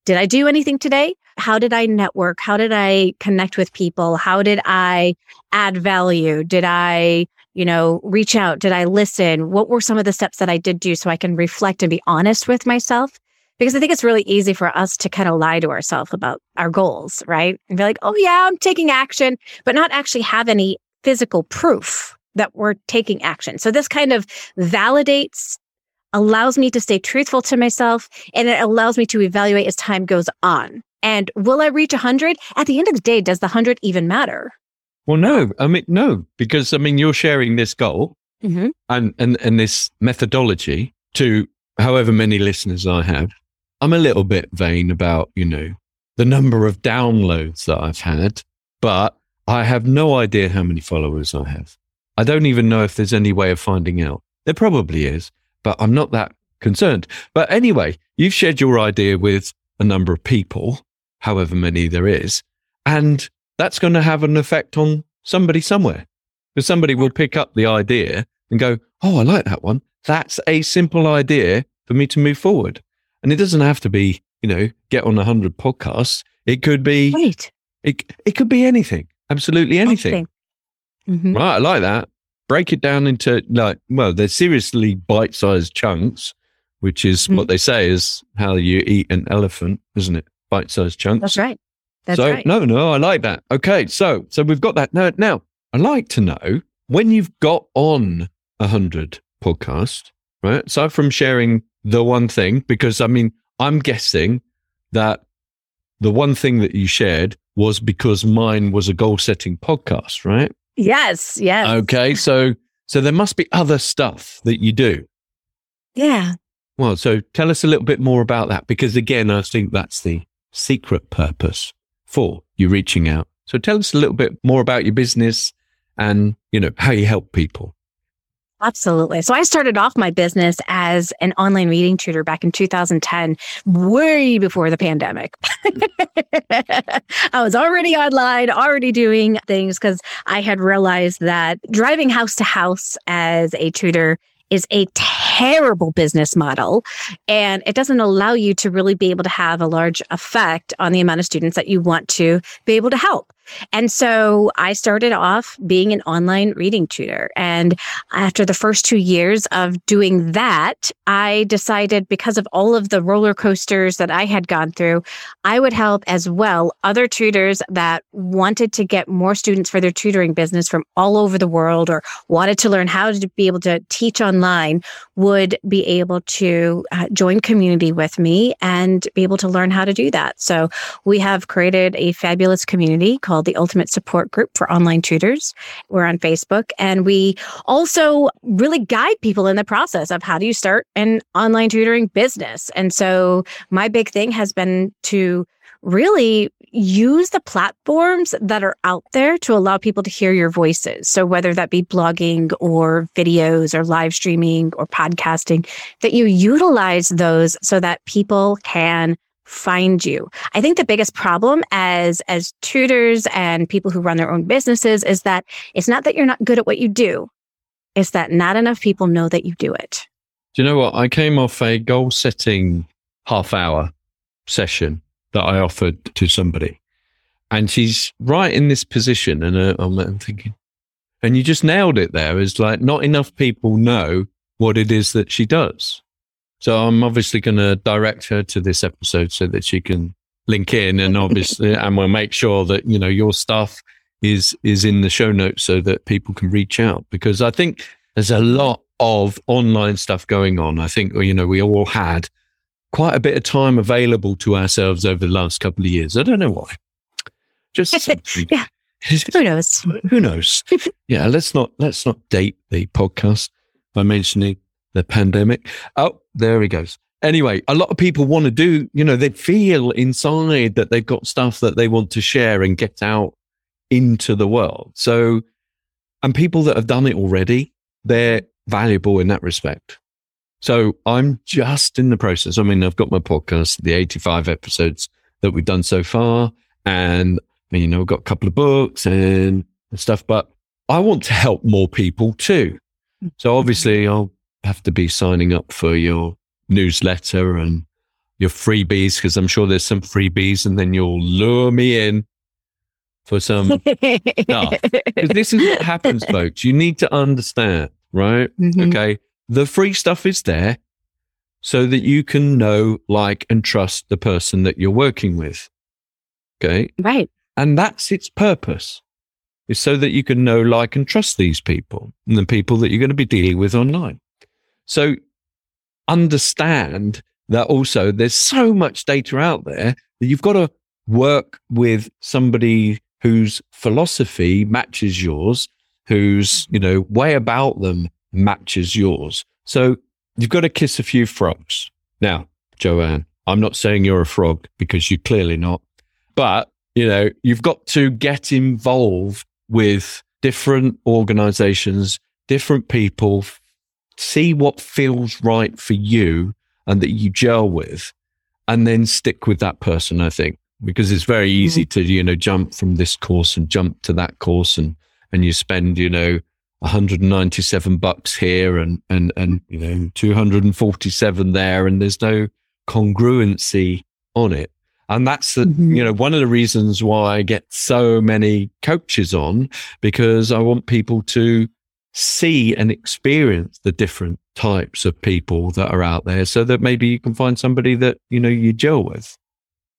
Did 0.08 0.16
I 0.16 0.25
do 0.25 0.49
anything 0.49 0.78
today? 0.78 1.14
How 1.37 1.58
did 1.58 1.75
I 1.75 1.84
network? 1.84 2.40
How 2.40 2.56
did 2.56 2.72
I 2.72 3.12
connect 3.20 3.58
with 3.58 3.75
people? 3.75 4.16
How 4.16 4.43
did 4.43 4.58
I 4.64 5.14
add 5.52 5.76
value? 5.76 6.44
Did 6.44 6.64
I, 6.64 7.26
you 7.52 7.66
know, 7.66 8.00
reach 8.02 8.34
out? 8.34 8.58
Did 8.58 8.72
I 8.72 8.84
listen? 8.84 9.50
What 9.50 9.69
were 9.69 9.82
some 9.82 9.99
of 9.99 10.06
the 10.06 10.14
steps 10.14 10.38
that 10.38 10.49
I 10.49 10.56
did 10.56 10.81
do 10.81 10.94
so 10.94 11.10
I 11.10 11.19
can 11.19 11.37
reflect 11.37 11.82
and 11.82 11.90
be 11.90 12.00
honest 12.06 12.49
with 12.49 12.64
myself? 12.64 13.19
Because 13.58 13.75
I 13.75 13.81
think 13.81 13.93
it's 13.93 14.02
really 14.02 14.22
easy 14.22 14.55
for 14.55 14.75
us 14.75 14.96
to 14.96 15.10
kind 15.10 15.28
of 15.28 15.38
lie 15.38 15.60
to 15.60 15.69
ourselves 15.69 16.14
about 16.14 16.40
our 16.56 16.70
goals, 16.70 17.22
right? 17.26 17.61
And 17.69 17.76
be 17.76 17.84
like, 17.84 17.99
oh, 18.00 18.14
yeah, 18.16 18.46
I'm 18.49 18.56
taking 18.56 18.90
action, 18.90 19.37
but 19.66 19.75
not 19.75 19.93
actually 19.93 20.22
have 20.22 20.49
any 20.49 20.78
physical 21.04 21.43
proof 21.43 22.16
that 22.34 22.54
we're 22.54 22.76
taking 22.87 23.20
action. 23.20 23.58
So 23.58 23.70
this 23.70 23.88
kind 23.88 24.14
of 24.14 24.25
validates 24.58 25.58
allows 26.12 26.58
me 26.58 26.70
to 26.70 26.81
stay 26.81 26.99
truthful 26.99 27.43
to 27.43 27.56
myself 27.56 28.08
and 28.34 28.49
it 28.49 28.60
allows 28.60 28.99
me 28.99 29.06
to 29.06 29.20
evaluate 29.20 29.66
as 29.66 29.76
time 29.76 30.06
goes 30.06 30.28
on. 30.43 30.82
And 31.02 31.31
will 31.37 31.60
I 31.60 31.66
reach 31.66 31.93
100? 31.93 32.37
At 32.56 32.66
the 32.66 32.78
end 32.78 32.88
of 32.88 32.94
the 32.94 33.00
day, 33.00 33.20
does 33.20 33.38
the 33.40 33.46
100 33.46 33.78
even 33.82 34.08
matter? 34.08 34.52
Well, 35.06 35.16
no. 35.16 35.50
I 35.58 35.66
mean, 35.66 35.84
no, 35.88 36.26
because 36.37 36.72
I 36.72 36.78
mean, 36.78 36.99
you're 36.99 37.14
sharing 37.14 37.56
this 37.56 37.75
goal 37.75 38.16
mm-hmm. 38.43 38.69
and, 38.88 39.14
and, 39.19 39.40
and 39.40 39.60
this 39.60 39.90
methodology 40.00 40.94
to 41.14 41.46
however 41.78 42.12
many 42.12 42.38
listeners 42.38 42.87
I 42.87 43.02
have. 43.02 43.31
I'm 43.81 43.93
a 43.93 43.99
little 43.99 44.25
bit 44.25 44.49
vain 44.52 44.90
about, 44.90 45.31
you 45.37 45.44
know, 45.44 45.75
the 46.16 46.25
number 46.25 46.66
of 46.66 46.82
downloads 46.82 47.66
that 47.66 47.81
I've 47.81 48.00
had, 48.00 48.43
but 48.82 49.16
I 49.46 49.62
have 49.62 49.87
no 49.87 50.16
idea 50.16 50.49
how 50.49 50.64
many 50.64 50.81
followers 50.81 51.34
I 51.34 51.49
have. 51.49 51.76
I 52.16 52.25
don't 52.25 52.46
even 52.46 52.69
know 52.69 52.82
if 52.82 52.96
there's 52.96 53.12
any 53.12 53.32
way 53.32 53.52
of 53.52 53.61
finding 53.61 54.02
out. 54.02 54.22
There 54.44 54.54
probably 54.54 55.06
is 55.06 55.31
but 55.62 55.76
I'm 55.81 55.94
not 55.94 56.12
that 56.12 56.32
concerned. 56.60 57.06
But 57.34 57.50
anyway, 57.50 57.99
you've 58.16 58.34
shared 58.34 58.60
your 58.60 58.78
idea 58.78 59.19
with 59.19 59.52
a 59.78 59.84
number 59.84 60.12
of 60.12 60.22
people, 60.25 60.81
however 61.20 61.55
many 61.55 61.88
there 61.88 62.06
is, 62.06 62.43
and 62.87 63.28
that's 63.58 63.78
going 63.78 63.94
to 63.94 64.02
have 64.02 64.22
an 64.22 64.37
effect 64.37 64.76
on 64.76 65.05
somebody 65.22 65.60
somewhere. 65.60 66.06
Because 66.55 66.66
somebody 66.66 66.94
will 66.94 67.10
pick 67.10 67.37
up 67.37 67.55
the 67.55 67.66
idea 67.66 68.26
and 68.50 68.58
go, 68.58 68.78
Oh, 69.02 69.19
I 69.19 69.22
like 69.22 69.44
that 69.44 69.62
one. 69.62 69.82
That's 70.05 70.40
a 70.46 70.62
simple 70.62 71.06
idea 71.06 71.64
for 71.87 71.94
me 71.94 72.06
to 72.08 72.19
move 72.19 72.38
forward. 72.38 72.82
And 73.22 73.32
it 73.32 73.37
doesn't 73.37 73.61
have 73.61 73.81
to 73.81 73.90
be, 73.90 74.22
you 74.43 74.49
know, 74.49 74.69
get 74.90 75.04
on 75.04 75.19
a 75.19 75.25
hundred 75.25 75.56
podcasts. 75.56 76.25
It 76.46 76.62
could 76.62 76.82
be, 76.82 77.12
right. 77.12 77.52
it, 77.82 78.12
it 78.25 78.32
could 78.32 78.49
be 78.49 78.64
anything, 78.64 79.08
absolutely 79.31 79.78
anything. 79.78 80.14
anything. 80.14 80.28
Mm-hmm. 81.08 81.37
Right. 81.37 81.54
I 81.56 81.58
like 81.58 81.82
that 81.82 82.08
break 82.49 82.73
it 82.73 82.81
down 82.81 83.06
into 83.06 83.43
like, 83.49 83.79
well, 83.89 84.12
they're 84.12 84.29
seriously 84.29 84.95
bite 84.95 85.35
sized 85.35 85.75
chunks, 85.75 86.35
which 86.81 87.05
is 87.05 87.23
mm-hmm. 87.23 87.37
what 87.37 87.49
they 87.49 87.59
say 87.59 87.89
is 87.89 88.23
how 88.37 88.56
you 88.56 88.83
eat 88.87 89.06
an 89.11 89.27
elephant, 89.31 89.81
isn't 89.95 90.17
it? 90.17 90.27
Bite 90.50 90.71
sized 90.71 90.99
chunks. 90.99 91.21
That's 91.21 91.39
right. 91.39 91.61
That's 92.06 92.17
so, 92.17 92.31
right. 92.31 92.47
no, 92.47 92.65
no, 92.65 92.93
I 92.93 92.97
like 92.97 93.23
that. 93.23 93.45
Okay. 93.50 93.87
So, 93.87 94.27
so 94.31 94.43
we've 94.43 94.61
got 94.61 94.75
that. 94.77 94.95
Now, 94.95 95.11
now 95.19 95.43
I'd 95.73 95.83
like 95.83 96.09
to 96.11 96.23
know 96.23 96.62
when 96.87 97.11
you've 97.11 97.39
got 97.41 97.67
on 97.75 98.31
a 98.59 98.67
hundred 98.67 99.21
podcast, 99.45 100.11
right? 100.43 100.67
Aside 100.67 100.93
from 100.93 101.11
sharing 101.11 101.62
the 101.85 102.03
one 102.03 102.29
thing, 102.29 102.61
because 102.61 103.00
I 103.00 103.06
mean, 103.06 103.33
I'm 103.59 103.79
guessing 103.79 104.41
that 104.93 105.25
the 106.00 106.11
one 106.11 106.35
thing 106.35 106.59
that 106.59 106.75
you 106.75 106.87
shared 106.87 107.37
was 107.56 107.81
because 107.81 108.25
mine 108.25 108.71
was 108.71 108.89
a 108.89 108.95
goal 108.95 109.19
setting 109.19 109.56
podcast, 109.59 110.25
right? 110.25 110.53
Yes, 110.78 111.36
yes. 111.40 111.69
Okay, 111.69 112.14
so 112.14 112.54
so 112.86 113.00
there 113.00 113.12
must 113.12 113.36
be 113.36 113.50
other 113.50 113.78
stuff 113.78 114.40
that 114.44 114.62
you 114.62 114.70
do. 114.70 115.04
Yeah. 115.97 116.35
Well, 116.78 116.97
so 116.97 117.20
tell 117.35 117.50
us 117.50 117.64
a 117.64 117.66
little 117.66 117.85
bit 117.85 117.99
more 117.99 118.23
about 118.23 118.49
that 118.50 118.68
because 118.68 118.94
again, 118.94 119.28
I 119.28 119.42
think 119.42 119.73
that's 119.73 120.02
the 120.02 120.23
secret 120.52 121.11
purpose 121.11 121.73
for 122.06 122.44
you 122.56 122.68
reaching 122.68 123.08
out. 123.08 123.26
So 123.44 123.58
tell 123.58 123.78
us 123.78 123.92
a 123.92 123.99
little 123.99 124.14
bit 124.14 124.38
more 124.44 124.61
about 124.61 124.85
your 124.85 124.94
business 124.94 125.52
and, 125.99 126.37
you 126.52 126.61
know, 126.61 126.70
how 126.78 126.92
you 126.92 127.06
help 127.06 127.32
people. 127.32 127.75
Absolutely. 128.61 129.23
So 129.23 129.35
I 129.35 129.45
started 129.45 129.79
off 129.79 129.97
my 129.97 130.11
business 130.11 130.57
as 130.67 131.12
an 131.21 131.33
online 131.35 131.69
reading 131.69 131.97
tutor 131.97 132.25
back 132.25 132.43
in 132.43 132.50
2010, 132.50 133.37
way 133.67 134.38
before 134.38 134.69
the 134.69 134.77
pandemic. 134.77 135.37
I 136.50 137.43
was 137.43 137.55
already 137.55 137.95
online, 137.95 138.50
already 138.50 138.91
doing 138.91 139.38
things 139.47 139.79
because 139.79 140.00
I 140.27 140.41
had 140.41 140.59
realized 140.59 141.21
that 141.21 141.61
driving 141.71 142.11
house 142.11 142.35
to 142.37 142.45
house 142.45 142.97
as 143.07 143.55
a 143.55 143.71
tutor 143.71 144.19
is 144.50 144.67
a 144.71 144.87
terrible 144.95 145.93
business 145.93 146.35
model 146.35 146.85
and 147.29 147.62
it 147.67 147.75
doesn't 147.75 148.00
allow 148.00 148.33
you 148.33 148.55
to 148.55 148.71
really 148.71 148.95
be 148.95 149.11
able 149.11 149.23
to 149.23 149.31
have 149.31 149.61
a 149.61 149.67
large 149.67 150.03
effect 150.11 150.73
on 150.79 150.93
the 150.93 151.00
amount 151.00 151.21
of 151.21 151.27
students 151.27 151.55
that 151.55 151.69
you 151.69 151.81
want 151.81 152.09
to 152.09 152.41
be 152.65 152.73
able 152.73 152.91
to 152.91 152.97
help. 152.97 153.33
And 153.73 153.90
so 153.90 154.50
I 154.57 154.73
started 154.73 155.12
off 155.12 155.57
being 155.67 155.93
an 155.93 156.02
online 156.02 156.52
reading 156.52 156.87
tutor. 156.87 157.31
And 157.37 157.78
after 158.12 158.45
the 158.45 158.55
first 158.55 158.85
two 158.85 158.97
years 158.97 159.47
of 159.47 159.85
doing 159.87 160.33
that, 160.33 160.90
I 161.07 161.45
decided 161.49 162.09
because 162.09 162.38
of 162.38 162.47
all 162.52 162.75
of 162.75 162.88
the 162.88 163.02
roller 163.02 163.35
coasters 163.35 163.97
that 163.97 164.11
I 164.11 164.25
had 164.25 164.49
gone 164.49 164.73
through, 164.73 165.02
I 165.45 165.61
would 165.61 165.73
help 165.73 166.05
as 166.07 166.28
well 166.28 166.73
other 166.83 167.07
tutors 167.07 167.62
that 167.69 168.05
wanted 168.12 168.73
to 168.75 168.85
get 168.85 169.09
more 169.09 169.35
students 169.35 169.71
for 169.71 169.81
their 169.81 169.90
tutoring 169.90 170.35
business 170.35 170.69
from 170.69 170.85
all 170.97 171.17
over 171.17 171.38
the 171.38 171.49
world 171.49 171.88
or 171.88 172.02
wanted 172.28 172.59
to 172.59 172.69
learn 172.69 172.87
how 172.87 173.11
to 173.12 173.28
be 173.37 173.47
able 173.47 173.61
to 173.61 173.81
teach 173.88 174.21
online 174.21 174.83
would 175.17 175.57
be 175.67 175.85
able 175.87 176.21
to 176.23 176.85
uh, 176.93 177.09
join 177.12 177.40
community 177.40 177.93
with 177.93 178.19
me 178.19 178.55
and 178.61 179.09
be 179.14 179.23
able 179.23 179.37
to 179.37 179.49
learn 179.49 179.71
how 179.71 179.85
to 179.85 179.93
do 179.93 180.11
that. 180.11 180.40
So 180.40 180.69
we 181.05 181.19
have 181.19 181.49
created 181.49 181.97
a 181.97 182.12
fabulous 182.12 182.64
community 182.64 183.19
called 183.19 183.38
called 183.38 183.47
the 183.47 183.54
Ultimate 183.54 183.88
Support 183.88 184.33
Group 184.33 184.50
for 184.57 184.71
Online 184.71 185.00
Tutors. 185.00 185.54
We're 185.90 186.04
on 186.04 186.18
Facebook 186.18 186.71
and 186.76 187.07
we 187.07 187.37
also 187.66 188.30
really 188.42 188.80
guide 188.80 189.14
people 189.23 189.47
in 189.47 189.54
the 189.54 189.64
process 189.64 190.11
of 190.11 190.25
how 190.25 190.38
do 190.38 190.47
you 190.47 190.52
start 190.52 190.88
an 190.97 191.21
online 191.37 191.68
tutoring 191.68 192.09
business. 192.09 192.68
And 192.75 192.92
so 192.92 193.45
my 193.71 193.87
big 193.87 194.09
thing 194.09 194.33
has 194.33 194.52
been 194.52 194.92
to 195.04 195.47
really 195.83 196.50
use 196.73 197.30
the 197.30 197.40
platforms 197.40 198.35
that 198.40 198.64
are 198.64 198.76
out 198.83 199.04
there 199.12 199.38
to 199.38 199.54
allow 199.54 199.78
people 199.78 200.02
to 200.02 200.11
hear 200.11 200.33
your 200.33 200.50
voices. 200.50 201.09
So 201.09 201.25
whether 201.25 201.54
that 201.54 201.71
be 201.71 201.85
blogging 201.85 202.52
or 202.59 203.09
videos 203.14 203.73
or 203.73 203.85
live 203.85 204.14
streaming 204.14 204.73
or 204.76 204.88
podcasting, 204.88 205.68
that 206.02 206.12
you 206.12 206.25
utilize 206.25 207.11
those 207.11 207.57
so 207.62 207.78
that 207.78 208.04
people 208.04 208.59
can 208.64 209.16
find 209.49 210.05
you. 210.05 210.28
I 210.52 210.61
think 210.61 210.76
the 210.76 210.85
biggest 210.85 211.14
problem 211.14 211.64
as 211.73 212.21
as 212.28 212.52
tutors 212.61 213.26
and 213.33 213.69
people 213.69 213.90
who 213.90 214.00
run 214.00 214.17
their 214.17 214.31
own 214.31 214.45
businesses 214.45 215.02
is 215.02 215.23
that 215.23 215.45
it's 215.75 215.88
not 215.88 216.05
that 216.05 216.14
you're 216.14 216.26
not 216.26 216.45
good 216.45 216.59
at 216.59 216.67
what 216.67 216.78
you 216.78 216.88
do. 216.88 217.28
It's 217.95 218.11
that 218.11 218.31
not 218.31 218.57
enough 218.57 218.81
people 218.81 219.07
know 219.07 219.28
that 219.28 219.45
you 219.45 219.55
do 219.55 219.73
it. 219.73 220.07
Do 220.55 220.62
you 220.62 220.69
know 220.69 220.78
what? 220.78 220.95
I 220.95 221.09
came 221.09 221.38
off 221.38 221.62
a 221.62 221.78
goal 221.78 222.11
setting 222.11 222.87
half 223.26 223.55
hour 223.55 223.90
session 224.47 225.02
that 225.33 225.43
I 225.43 225.59
offered 225.59 226.02
to 226.14 226.26
somebody. 226.26 226.81
And 227.50 227.71
she's 227.71 228.12
right 228.21 228.52
in 228.52 228.69
this 228.69 228.85
position. 228.85 229.43
And 229.43 229.57
uh, 229.57 229.75
I'm 229.78 230.19
thinking, 230.19 230.55
and 231.23 231.37
you 231.37 231.43
just 231.43 231.64
nailed 231.64 231.99
it 231.99 232.12
there. 232.12 232.38
Is 232.38 232.59
like 232.59 232.81
not 232.81 233.05
enough 233.05 233.35
people 233.37 233.76
know 233.76 234.26
what 234.59 234.76
it 234.76 234.93
is 234.93 235.12
that 235.12 235.33
she 235.33 235.47
does. 235.47 236.02
So 236.59 236.77
I'm 236.77 237.03
obviously 237.05 237.41
going 237.41 237.57
to 237.57 237.77
direct 237.77 238.29
her 238.29 238.43
to 238.43 238.61
this 238.61 238.83
episode 238.83 239.33
so 239.33 239.47
that 239.49 239.65
she 239.65 239.81
can 239.81 240.15
link 240.47 240.75
in 240.75 240.99
and 241.00 241.17
obviously, 241.17 241.75
and 241.75 241.97
we'll 241.97 242.09
make 242.09 242.33
sure 242.33 242.65
that, 242.67 242.87
you 242.87 242.99
know, 242.99 243.09
your 243.09 243.33
stuff 243.33 243.83
is, 244.23 244.57
is 244.62 244.85
in 244.85 245.03
the 245.03 245.11
show 245.11 245.31
notes 245.31 245.62
so 245.62 245.81
that 245.81 246.05
people 246.05 246.35
can 246.35 246.50
reach 246.50 246.81
out 246.81 247.05
because 247.11 247.41
I 247.41 247.50
think 247.50 247.87
there's 248.15 248.31
a 248.31 248.41
lot 248.41 248.83
of 249.00 249.38
online 249.47 249.97
stuff 249.97 250.27
going 250.27 250.59
on. 250.59 250.81
I 250.81 250.88
think, 250.88 251.15
you 251.15 251.35
know, 251.35 251.47
we 251.47 251.62
all 251.62 251.87
had 251.87 252.29
quite 252.93 253.15
a 253.15 253.21
bit 253.21 253.37
of 253.37 253.43
time 253.43 253.79
available 253.79 254.35
to 254.37 254.57
ourselves 254.57 255.05
over 255.05 255.27
the 255.27 255.33
last 255.33 255.61
couple 255.61 255.85
of 255.85 255.91
years. 255.91 256.17
I 256.17 256.23
don't 256.23 256.38
know 256.38 256.50
why. 256.50 256.75
Just 257.75 257.93
yeah. 258.50 258.67
Who 259.33 259.45
knows? 259.45 259.87
Who 260.11 260.21
knows? 260.21 260.65
yeah, 261.09 261.29
let's 261.29 261.55
not 261.55 261.71
let's 261.79 262.05
not 262.05 262.19
date 262.31 262.59
the 262.71 262.87
podcast 262.87 263.50
by 263.95 264.03
mentioning 264.03 264.57
the 264.95 265.05
pandemic. 265.05 265.69
Oh, 265.97 266.21
there 266.38 266.61
he 266.62 266.68
goes. 266.68 266.99
Anyway, 267.23 267.61
a 267.68 267.75
lot 267.75 267.90
of 267.90 267.97
people 267.97 268.25
want 268.25 268.45
to 268.45 268.50
do, 268.50 268.88
you 268.92 269.04
know, 269.04 269.16
they 269.16 269.30
feel 269.30 269.90
inside 269.90 270.76
that 270.76 270.90
they've 270.90 271.04
got 271.04 271.26
stuff 271.26 271.61
that 271.61 271.76
they 271.76 271.88
want 271.88 272.11
to 272.12 272.21
share 272.21 272.62
and 272.62 272.76
get 272.76 273.02
out 273.02 273.35
into 273.90 274.35
the 274.35 274.47
world. 274.47 274.92
So, 274.95 275.42
and 276.23 276.35
people 276.35 276.62
that 276.64 276.76
have 276.76 276.87
done 276.87 277.07
it 277.07 277.16
already, 277.16 277.73
they're 278.04 278.42
valuable 278.68 279.18
in 279.18 279.28
that 279.28 279.42
respect. 279.42 279.99
So 280.61 280.97
I'm 281.07 281.40
just 281.45 281.99
in 281.99 282.11
the 282.11 282.16
process. 282.16 282.59
I 282.59 282.62
mean, 282.62 282.83
I've 282.83 282.97
got 282.97 283.11
my 283.11 283.18
podcast, 283.18 283.83
the 283.83 283.92
85 283.92 284.49
episodes 284.49 285.09
that 285.40 285.52
we've 285.52 285.64
done 285.64 285.83
so 285.83 286.02
far. 286.02 286.52
And, 286.85 287.40
you 287.71 287.87
know, 287.87 288.00
I've 288.00 288.07
got 288.07 288.21
a 288.21 288.23
couple 288.23 288.49
of 288.49 288.54
books 288.54 289.07
and 289.07 289.64
stuff, 289.95 290.26
but 290.26 290.50
I 290.88 290.99
want 291.00 291.23
to 291.25 291.33
help 291.33 291.64
more 291.64 291.88
people 291.88 292.33
too. 292.35 292.78
So 293.37 293.57
obviously 293.57 294.07
I'll 294.07 294.33
have 294.65 294.83
to 294.85 294.93
be 294.93 295.09
signing 295.09 295.53
up 295.53 295.73
for 295.73 295.97
your 295.97 296.37
newsletter 296.69 297.57
and 297.57 297.85
your 298.38 298.50
freebies 298.50 299.17
because 299.17 299.37
I'm 299.37 299.49
sure 299.49 299.67
there's 299.67 299.85
some 299.85 300.00
freebies 300.00 300.65
and 300.67 300.79
then 300.79 300.95
you'll 300.95 301.21
lure 301.21 301.71
me 301.71 302.09
in 302.09 302.27
for 303.25 303.41
some 303.41 303.67
stuff. 304.41 304.75
This 305.17 305.53
is 305.53 305.61
what 305.61 305.83
happens, 305.83 306.25
folks. 306.31 306.65
You 306.65 306.73
need 306.73 306.99
to 306.99 307.15
understand, 307.15 307.91
right? 308.12 308.50
Mm-hmm. 308.59 308.88
Okay. 308.88 309.19
The 309.49 309.67
free 309.67 309.93
stuff 309.93 310.27
is 310.27 310.43
there 310.43 310.79
so 311.61 311.87
that 311.87 312.00
you 312.00 312.23
can 312.23 312.57
know, 312.57 312.99
like, 313.09 313.45
and 313.50 313.65
trust 313.65 314.09
the 314.09 314.17
person 314.17 314.62
that 314.62 314.79
you're 314.79 314.91
working 314.91 315.37
with. 315.37 315.69
Okay. 316.62 316.91
Right. 316.99 317.31
And 317.57 317.77
that's 317.77 318.12
its 318.12 318.31
purpose 318.31 319.03
is 319.69 319.79
so 319.79 319.97
that 319.97 320.11
you 320.11 320.25
can 320.25 320.45
know, 320.45 320.62
like, 320.62 320.97
and 320.97 321.07
trust 321.07 321.37
these 321.37 321.61
people 321.61 322.12
and 322.27 322.37
the 322.37 322.47
people 322.47 322.77
that 322.79 322.91
you're 322.91 323.00
going 323.00 323.11
to 323.11 323.15
be 323.15 323.25
dealing 323.25 323.59
with 323.59 323.75
online. 323.75 324.21
So 324.88 325.14
understand 326.09 327.23
that 327.49 327.66
also 327.66 328.11
there's 328.11 328.35
so 328.35 328.75
much 328.75 329.04
data 329.04 329.38
out 329.38 329.64
there 329.64 329.95
that 330.21 330.26
you've 330.26 330.42
got 330.42 330.54
to 330.54 330.71
work 331.07 331.61
with 331.71 332.09
somebody 332.21 333.00
whose 333.23 333.62
philosophy 333.73 334.64
matches 334.64 335.23
yours, 335.23 335.68
whose, 336.07 336.66
mm-hmm. 336.66 336.75
you 336.75 336.80
know, 336.80 337.07
way 337.09 337.35
about 337.35 337.80
them 337.80 338.09
matches 338.33 338.97
yours. 338.97 339.45
So 339.64 339.97
you've 340.37 340.50
got 340.50 340.61
to 340.61 340.68
kiss 340.68 340.99
a 340.99 341.02
few 341.02 341.26
frogs. 341.26 341.90
Now, 342.21 342.49
Joanne, 342.78 343.26
I'm 343.47 343.61
not 343.61 343.76
saying 343.76 344.04
you're 344.04 344.21
a 344.21 344.26
frog 344.26 344.66
because 344.78 345.11
you're 345.11 345.18
clearly 345.18 345.57
not, 345.57 345.80
but 346.35 346.71
you 346.95 347.07
know, 347.07 347.30
you've 347.42 347.62
got 347.62 347.87
to 347.87 348.11
get 348.11 348.52
involved 348.52 349.47
with 349.68 350.23
different 350.42 350.99
organizations, 351.07 352.18
different 352.47 352.88
people, 352.88 353.45
see 354.18 354.52
what 354.52 354.80
feels 354.80 355.40
right 355.42 355.78
for 355.78 355.94
you 355.94 356.54
and 356.87 357.00
that 357.00 357.10
you 357.10 357.30
gel 357.30 357.68
with, 357.68 358.12
and 358.66 358.87
then 358.87 359.06
stick 359.06 359.46
with 359.46 359.60
that 359.60 359.80
person, 359.80 360.20
I 360.20 360.30
think, 360.30 360.58
because 360.84 361.12
it's 361.12 361.25
very 361.25 361.50
easy 361.50 361.84
mm-hmm. 361.84 362.00
to, 362.00 362.02
you 362.02 362.22
know, 362.22 362.34
jump 362.34 362.75
from 362.75 362.96
this 362.96 363.16
course 363.16 363.56
and 363.56 363.68
jump 363.68 364.02
to 364.02 364.12
that 364.14 364.38
course 364.40 364.76
and, 364.76 364.96
and 365.32 365.44
you 365.44 365.52
spend, 365.52 365.98
you 365.98 366.10
know, 366.10 366.40
197 366.80 367.96
bucks 367.98 368.37
here 368.37 368.78
and, 368.78 369.02
and, 369.08 369.32
and, 369.37 369.60
you 369.68 369.78
know, 369.78 370.10
247 370.14 371.52
there. 371.52 371.87
And 371.87 372.02
there's 372.02 372.20
no 372.20 372.48
congruency 372.88 374.02
on 374.34 374.52
it. 374.52 374.70
And 375.08 375.26
that's, 375.26 375.54
the, 375.54 375.64
mm-hmm. 375.64 375.94
you 375.94 376.04
know, 376.04 376.12
one 376.12 376.34
of 376.34 376.40
the 376.40 376.46
reasons 376.46 377.02
why 377.02 377.37
I 377.37 377.42
get 377.42 377.64
so 377.70 378.20
many 378.20 378.70
coaches 378.82 379.32
on 379.32 379.70
because 380.00 380.52
I 380.52 380.58
want 380.58 380.87
people 380.87 381.22
to 381.22 381.68
see 382.18 382.75
and 382.75 382.90
experience 382.90 383.78
the 383.84 383.92
different 383.92 384.40
types 384.56 385.04
of 385.04 385.20
people 385.22 385.70
that 385.70 385.90
are 385.92 386.02
out 386.02 386.25
there 386.25 386.44
so 386.44 386.64
that 386.64 386.80
maybe 386.80 387.06
you 387.06 387.20
can 387.20 387.32
find 387.32 387.56
somebody 387.58 387.94
that, 387.94 388.18
you 388.28 388.40
know, 388.40 388.48
you 388.48 388.72
gel 388.72 389.04
with. 389.04 389.37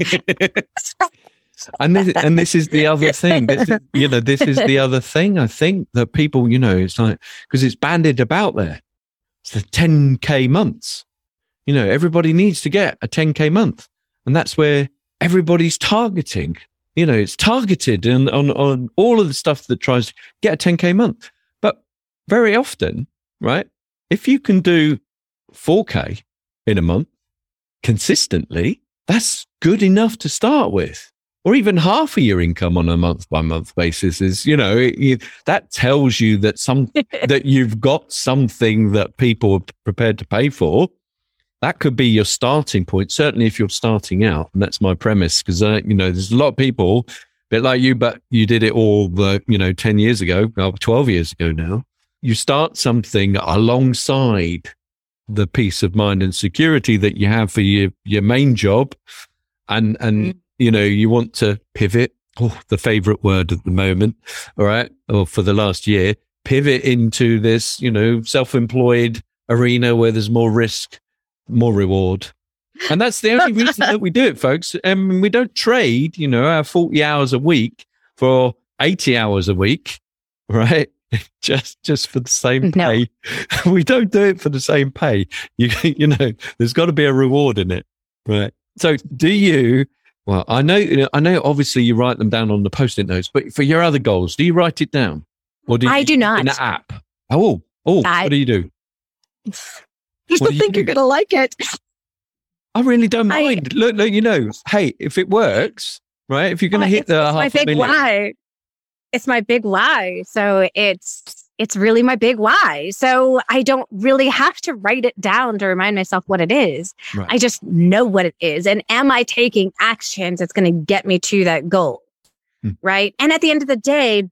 and 1.81 1.97
this, 1.97 2.13
and 2.17 2.39
this 2.39 2.55
is 2.55 2.69
the 2.69 2.87
other 2.87 3.13
thing. 3.13 3.47
This 3.47 3.69
is, 3.69 3.79
you 3.93 4.09
know, 4.09 4.21
this 4.21 4.41
is 4.41 4.57
the 4.59 4.79
other 4.79 5.01
thing. 5.01 5.39
I 5.39 5.47
think 5.47 5.89
that 5.95 6.13
people, 6.13 6.49
you 6.49 6.59
know, 6.59 6.77
it's 6.77 6.99
like 6.99 7.19
because 7.43 7.63
it's 7.63 7.75
banded 7.75 8.21
about 8.21 8.57
there. 8.57 8.81
It's 9.43 9.53
the 9.53 9.61
10k 9.61 10.49
months. 10.49 11.05
You 11.67 11.75
know, 11.75 11.89
everybody 11.89 12.33
needs 12.33 12.63
to 12.63 12.71
get 12.71 12.97
a 13.03 13.09
10k 13.09 13.53
month, 13.53 13.89
and 14.25 14.35
that's 14.35 14.57
where 14.57 14.89
everybody's 15.21 15.79
targeting. 15.79 16.57
You 16.95 17.07
know, 17.07 17.15
it's 17.15 17.37
targeted 17.37 18.07
on 18.07 18.29
on, 18.29 18.51
on 18.53 18.89
all 18.97 19.21
of 19.21 19.29
the 19.29 19.35
stuff 19.35 19.67
that 19.67 19.81
tries 19.81 20.09
to 20.09 20.15
get 20.43 20.55
a 20.55 20.69
10k 20.69 20.95
month. 20.95 21.31
But 21.61 21.83
very 22.29 22.55
often, 22.55 23.07
right? 23.41 23.69
If 24.11 24.27
you 24.27 24.41
can 24.41 24.61
do 24.61 24.99
4k 25.53 26.23
in 26.67 26.79
a 26.79 26.83
month 26.83 27.09
consistently, 27.83 28.81
that's 29.07 29.47
good 29.61 29.83
enough 29.83 30.19
to 30.19 30.29
start 30.29 30.73
with. 30.73 31.11
Or 31.45 31.55
even 31.55 31.77
half 31.77 32.17
of 32.17 32.23
your 32.23 32.41
income 32.41 32.77
on 32.77 32.89
a 32.89 32.97
month 32.97 33.29
by 33.31 33.41
month 33.43 33.75
basis 33.75 34.21
is 34.21 34.45
you 34.45 34.57
know 34.57 34.77
it, 34.77 34.99
you, 34.99 35.19
that 35.47 35.71
tells 35.71 36.21
you 36.21 36.37
that 36.39 36.59
some 36.59 36.91
that 37.27 37.47
you've 37.47 37.81
got 37.81 38.13
something 38.13 38.93
that 38.93 39.17
people 39.17 39.55
are 39.55 39.73
prepared 39.85 40.19
to 40.19 40.27
pay 40.27 40.51
for. 40.51 40.89
That 41.63 41.79
could 41.79 41.97
be 41.97 42.07
your 42.07 42.25
starting 42.25 42.85
point 42.85 43.13
certainly 43.13 43.47
if 43.47 43.59
you're 43.59 43.69
starting 43.69 44.25
out 44.25 44.51
and 44.53 44.63
that's 44.63 44.81
my 44.81 44.95
premise 44.95 45.43
because 45.43 45.63
uh, 45.63 45.81
you 45.85 45.95
know 45.95 46.11
there's 46.11 46.33
a 46.33 46.37
lot 46.37 46.49
of 46.49 46.57
people 46.57 47.07
a 47.09 47.13
bit 47.51 47.63
like 47.63 47.81
you 47.81 47.95
but 47.95 48.21
you 48.31 48.47
did 48.47 48.63
it 48.63 48.73
all 48.73 49.09
the 49.09 49.43
you 49.49 49.59
know 49.59 49.73
10 49.73 49.99
years 49.99 50.21
ago 50.21 50.49
12 50.81 51.09
years 51.09 51.33
ago 51.33 51.51
now 51.51 51.83
you 52.23 52.35
start 52.35 52.77
something 52.77 53.37
alongside 53.37 54.71
the 55.29 55.47
peace 55.47 55.83
of 55.83 55.95
mind 55.95 56.23
and 56.23 56.35
security 56.35 56.97
that 56.97 57.17
you 57.17 57.27
have 57.27 57.53
for 57.53 57.61
your 57.61 57.91
your 58.05 58.23
main 58.23 58.55
job. 58.55 58.95
And 59.69 59.97
and 60.01 60.35
mm. 60.35 60.39
you 60.59 60.71
know 60.71 60.83
you 60.85 61.11
want 61.11 61.35
to 61.35 61.61
pivot. 61.75 62.15
Oh 62.41 62.59
the 62.69 62.79
favorite 62.79 63.25
word 63.25 63.51
at 63.51 63.65
the 63.65 63.71
moment 63.73 64.15
all 64.57 64.65
right 64.65 64.93
or 65.09 65.27
for 65.27 65.43
the 65.43 65.53
last 65.53 65.89
year 65.89 66.15
pivot 66.45 66.83
into 66.83 67.41
this 67.41 67.81
you 67.81 67.91
know 67.91 68.23
self-employed 68.23 69.21
arena 69.49 69.97
where 69.97 70.13
there's 70.13 70.31
more 70.31 70.53
risk 70.53 71.01
more 71.49 71.75
reward. 71.75 72.29
And 72.91 73.01
that's 73.01 73.23
the 73.23 73.33
only 73.33 73.53
reason 73.65 73.81
that 73.81 74.01
we 74.01 74.11
do 74.11 74.25
it 74.25 74.39
folks. 74.39 74.77
And 74.85 75.21
we 75.21 75.29
don't 75.29 75.53
trade 75.57 76.17
you 76.17 76.29
know 76.29 76.45
our 76.45 76.63
40 76.63 77.03
hours 77.03 77.33
a 77.33 77.41
week 77.41 77.85
for 78.17 78.55
80 78.81 79.17
hours 79.17 79.49
a 79.49 79.55
week 79.55 80.01
right 80.49 80.89
just 81.43 81.83
just 81.83 82.09
for 82.09 82.21
the 82.21 82.29
same 82.29 82.71
No. 82.77 82.91
pay 82.91 83.09
we 83.71 83.83
don't 83.85 84.11
do 84.11 84.25
it 84.25 84.41
for 84.41 84.49
the 84.51 84.61
same 84.61 84.91
pay 84.91 85.27
you 85.57 85.71
you 85.83 86.07
know 86.07 86.33
there's 86.59 86.73
got 86.73 86.87
to 86.87 86.93
be 86.93 87.05
a 87.05 87.13
reward 87.13 87.59
in 87.59 87.71
it 87.71 87.87
right 88.27 88.53
so 88.79 88.97
do 89.17 89.29
you 89.29 89.87
well 90.27 90.45
i 90.49 90.61
know 90.63 90.77
you 90.77 90.97
know, 90.99 91.09
i 91.15 91.21
know 91.21 91.41
obviously 91.45 91.83
you 91.83 91.95
write 91.95 92.19
them 92.19 92.29
down 92.29 92.51
on 92.51 92.63
the 92.63 92.71
post-it 92.71 93.07
notes 93.07 93.31
but 93.33 93.53
for 93.53 93.63
your 93.63 93.83
other 93.83 93.99
goals 93.99 94.37
do 94.37 94.45
you 94.45 94.53
write 94.53 94.81
it 94.81 94.91
down 94.91 95.25
or 95.67 95.79
do 95.79 95.87
you 95.87 95.93
I 95.93 96.03
do 96.03 96.17
not. 96.17 96.41
in 96.41 96.49
an 96.49 96.55
app 96.59 96.93
oh 97.31 97.63
oh 97.87 98.03
I- 98.05 98.25
what 98.25 98.31
do 98.31 98.37
you 98.37 98.45
do 98.47 98.71
I 99.47 99.51
What 99.51 100.39
don't 100.41 100.49
do 100.49 100.55
you 100.55 100.61
think 100.61 100.75
do? 100.75 100.81
you're 100.81 100.87
going 100.87 100.97
to 100.97 101.05
like 101.05 101.33
it. 101.33 101.55
i 102.75 102.81
really 102.83 103.09
don't 103.09 103.33
I- 103.33 103.43
mind 103.43 103.73
look, 103.75 103.97
look 103.97 104.11
you 104.11 104.21
know 104.21 104.51
hey 104.69 104.95
if 104.99 105.17
it 105.17 105.31
works 105.31 106.01
right 106.29 106.53
if 106.53 106.61
you're 106.61 106.69
going 106.69 106.83
to 106.83 106.87
Well, 106.87 106.91
hit 106.91 107.07
the 107.07 107.33
my 107.33 107.45
half 107.45 107.55
a 107.55 107.59
big 107.65 107.79
million- 107.79 107.89
why. 107.89 108.35
It's 109.13 109.27
my 109.27 109.41
big 109.41 109.65
why. 109.65 110.23
So 110.27 110.69
it's 110.75 111.49
it's 111.59 111.77
really 111.77 112.03
my 112.03 112.15
big 112.15 112.39
why. 112.39 112.91
So 112.91 113.41
I 113.49 113.63
don't 113.63 113.89
really 113.91 114.29
have 114.29 114.61
to 114.63 114.75
write 114.75 115.05
it 115.05 115.21
down 115.21 115.59
to 115.59 115.67
remind 115.67 115.97
myself 115.97 116.23
what 116.27 116.41
it 116.41 116.53
is. 116.53 116.95
Right. 117.15 117.27
I 117.31 117.39
just 117.39 117.63
know 117.65 118.05
what 118.05 118.27
it 118.27 118.37
is. 118.41 118.67
And 118.67 118.83
am 118.89 119.11
I 119.11 119.25
taking 119.25 119.73
actions 119.81 120.39
that's 120.39 120.53
going 120.53 120.73
to 120.73 120.85
get 120.85 121.05
me 121.05 121.19
to 121.19 121.45
that 121.45 121.69
goal? 121.69 122.03
Hmm. 122.63 122.71
Right. 122.81 123.15
And 123.19 123.33
at 123.33 123.41
the 123.41 123.51
end 123.51 123.63
of 123.63 123.69
the 123.69 123.77
day, 123.77 124.29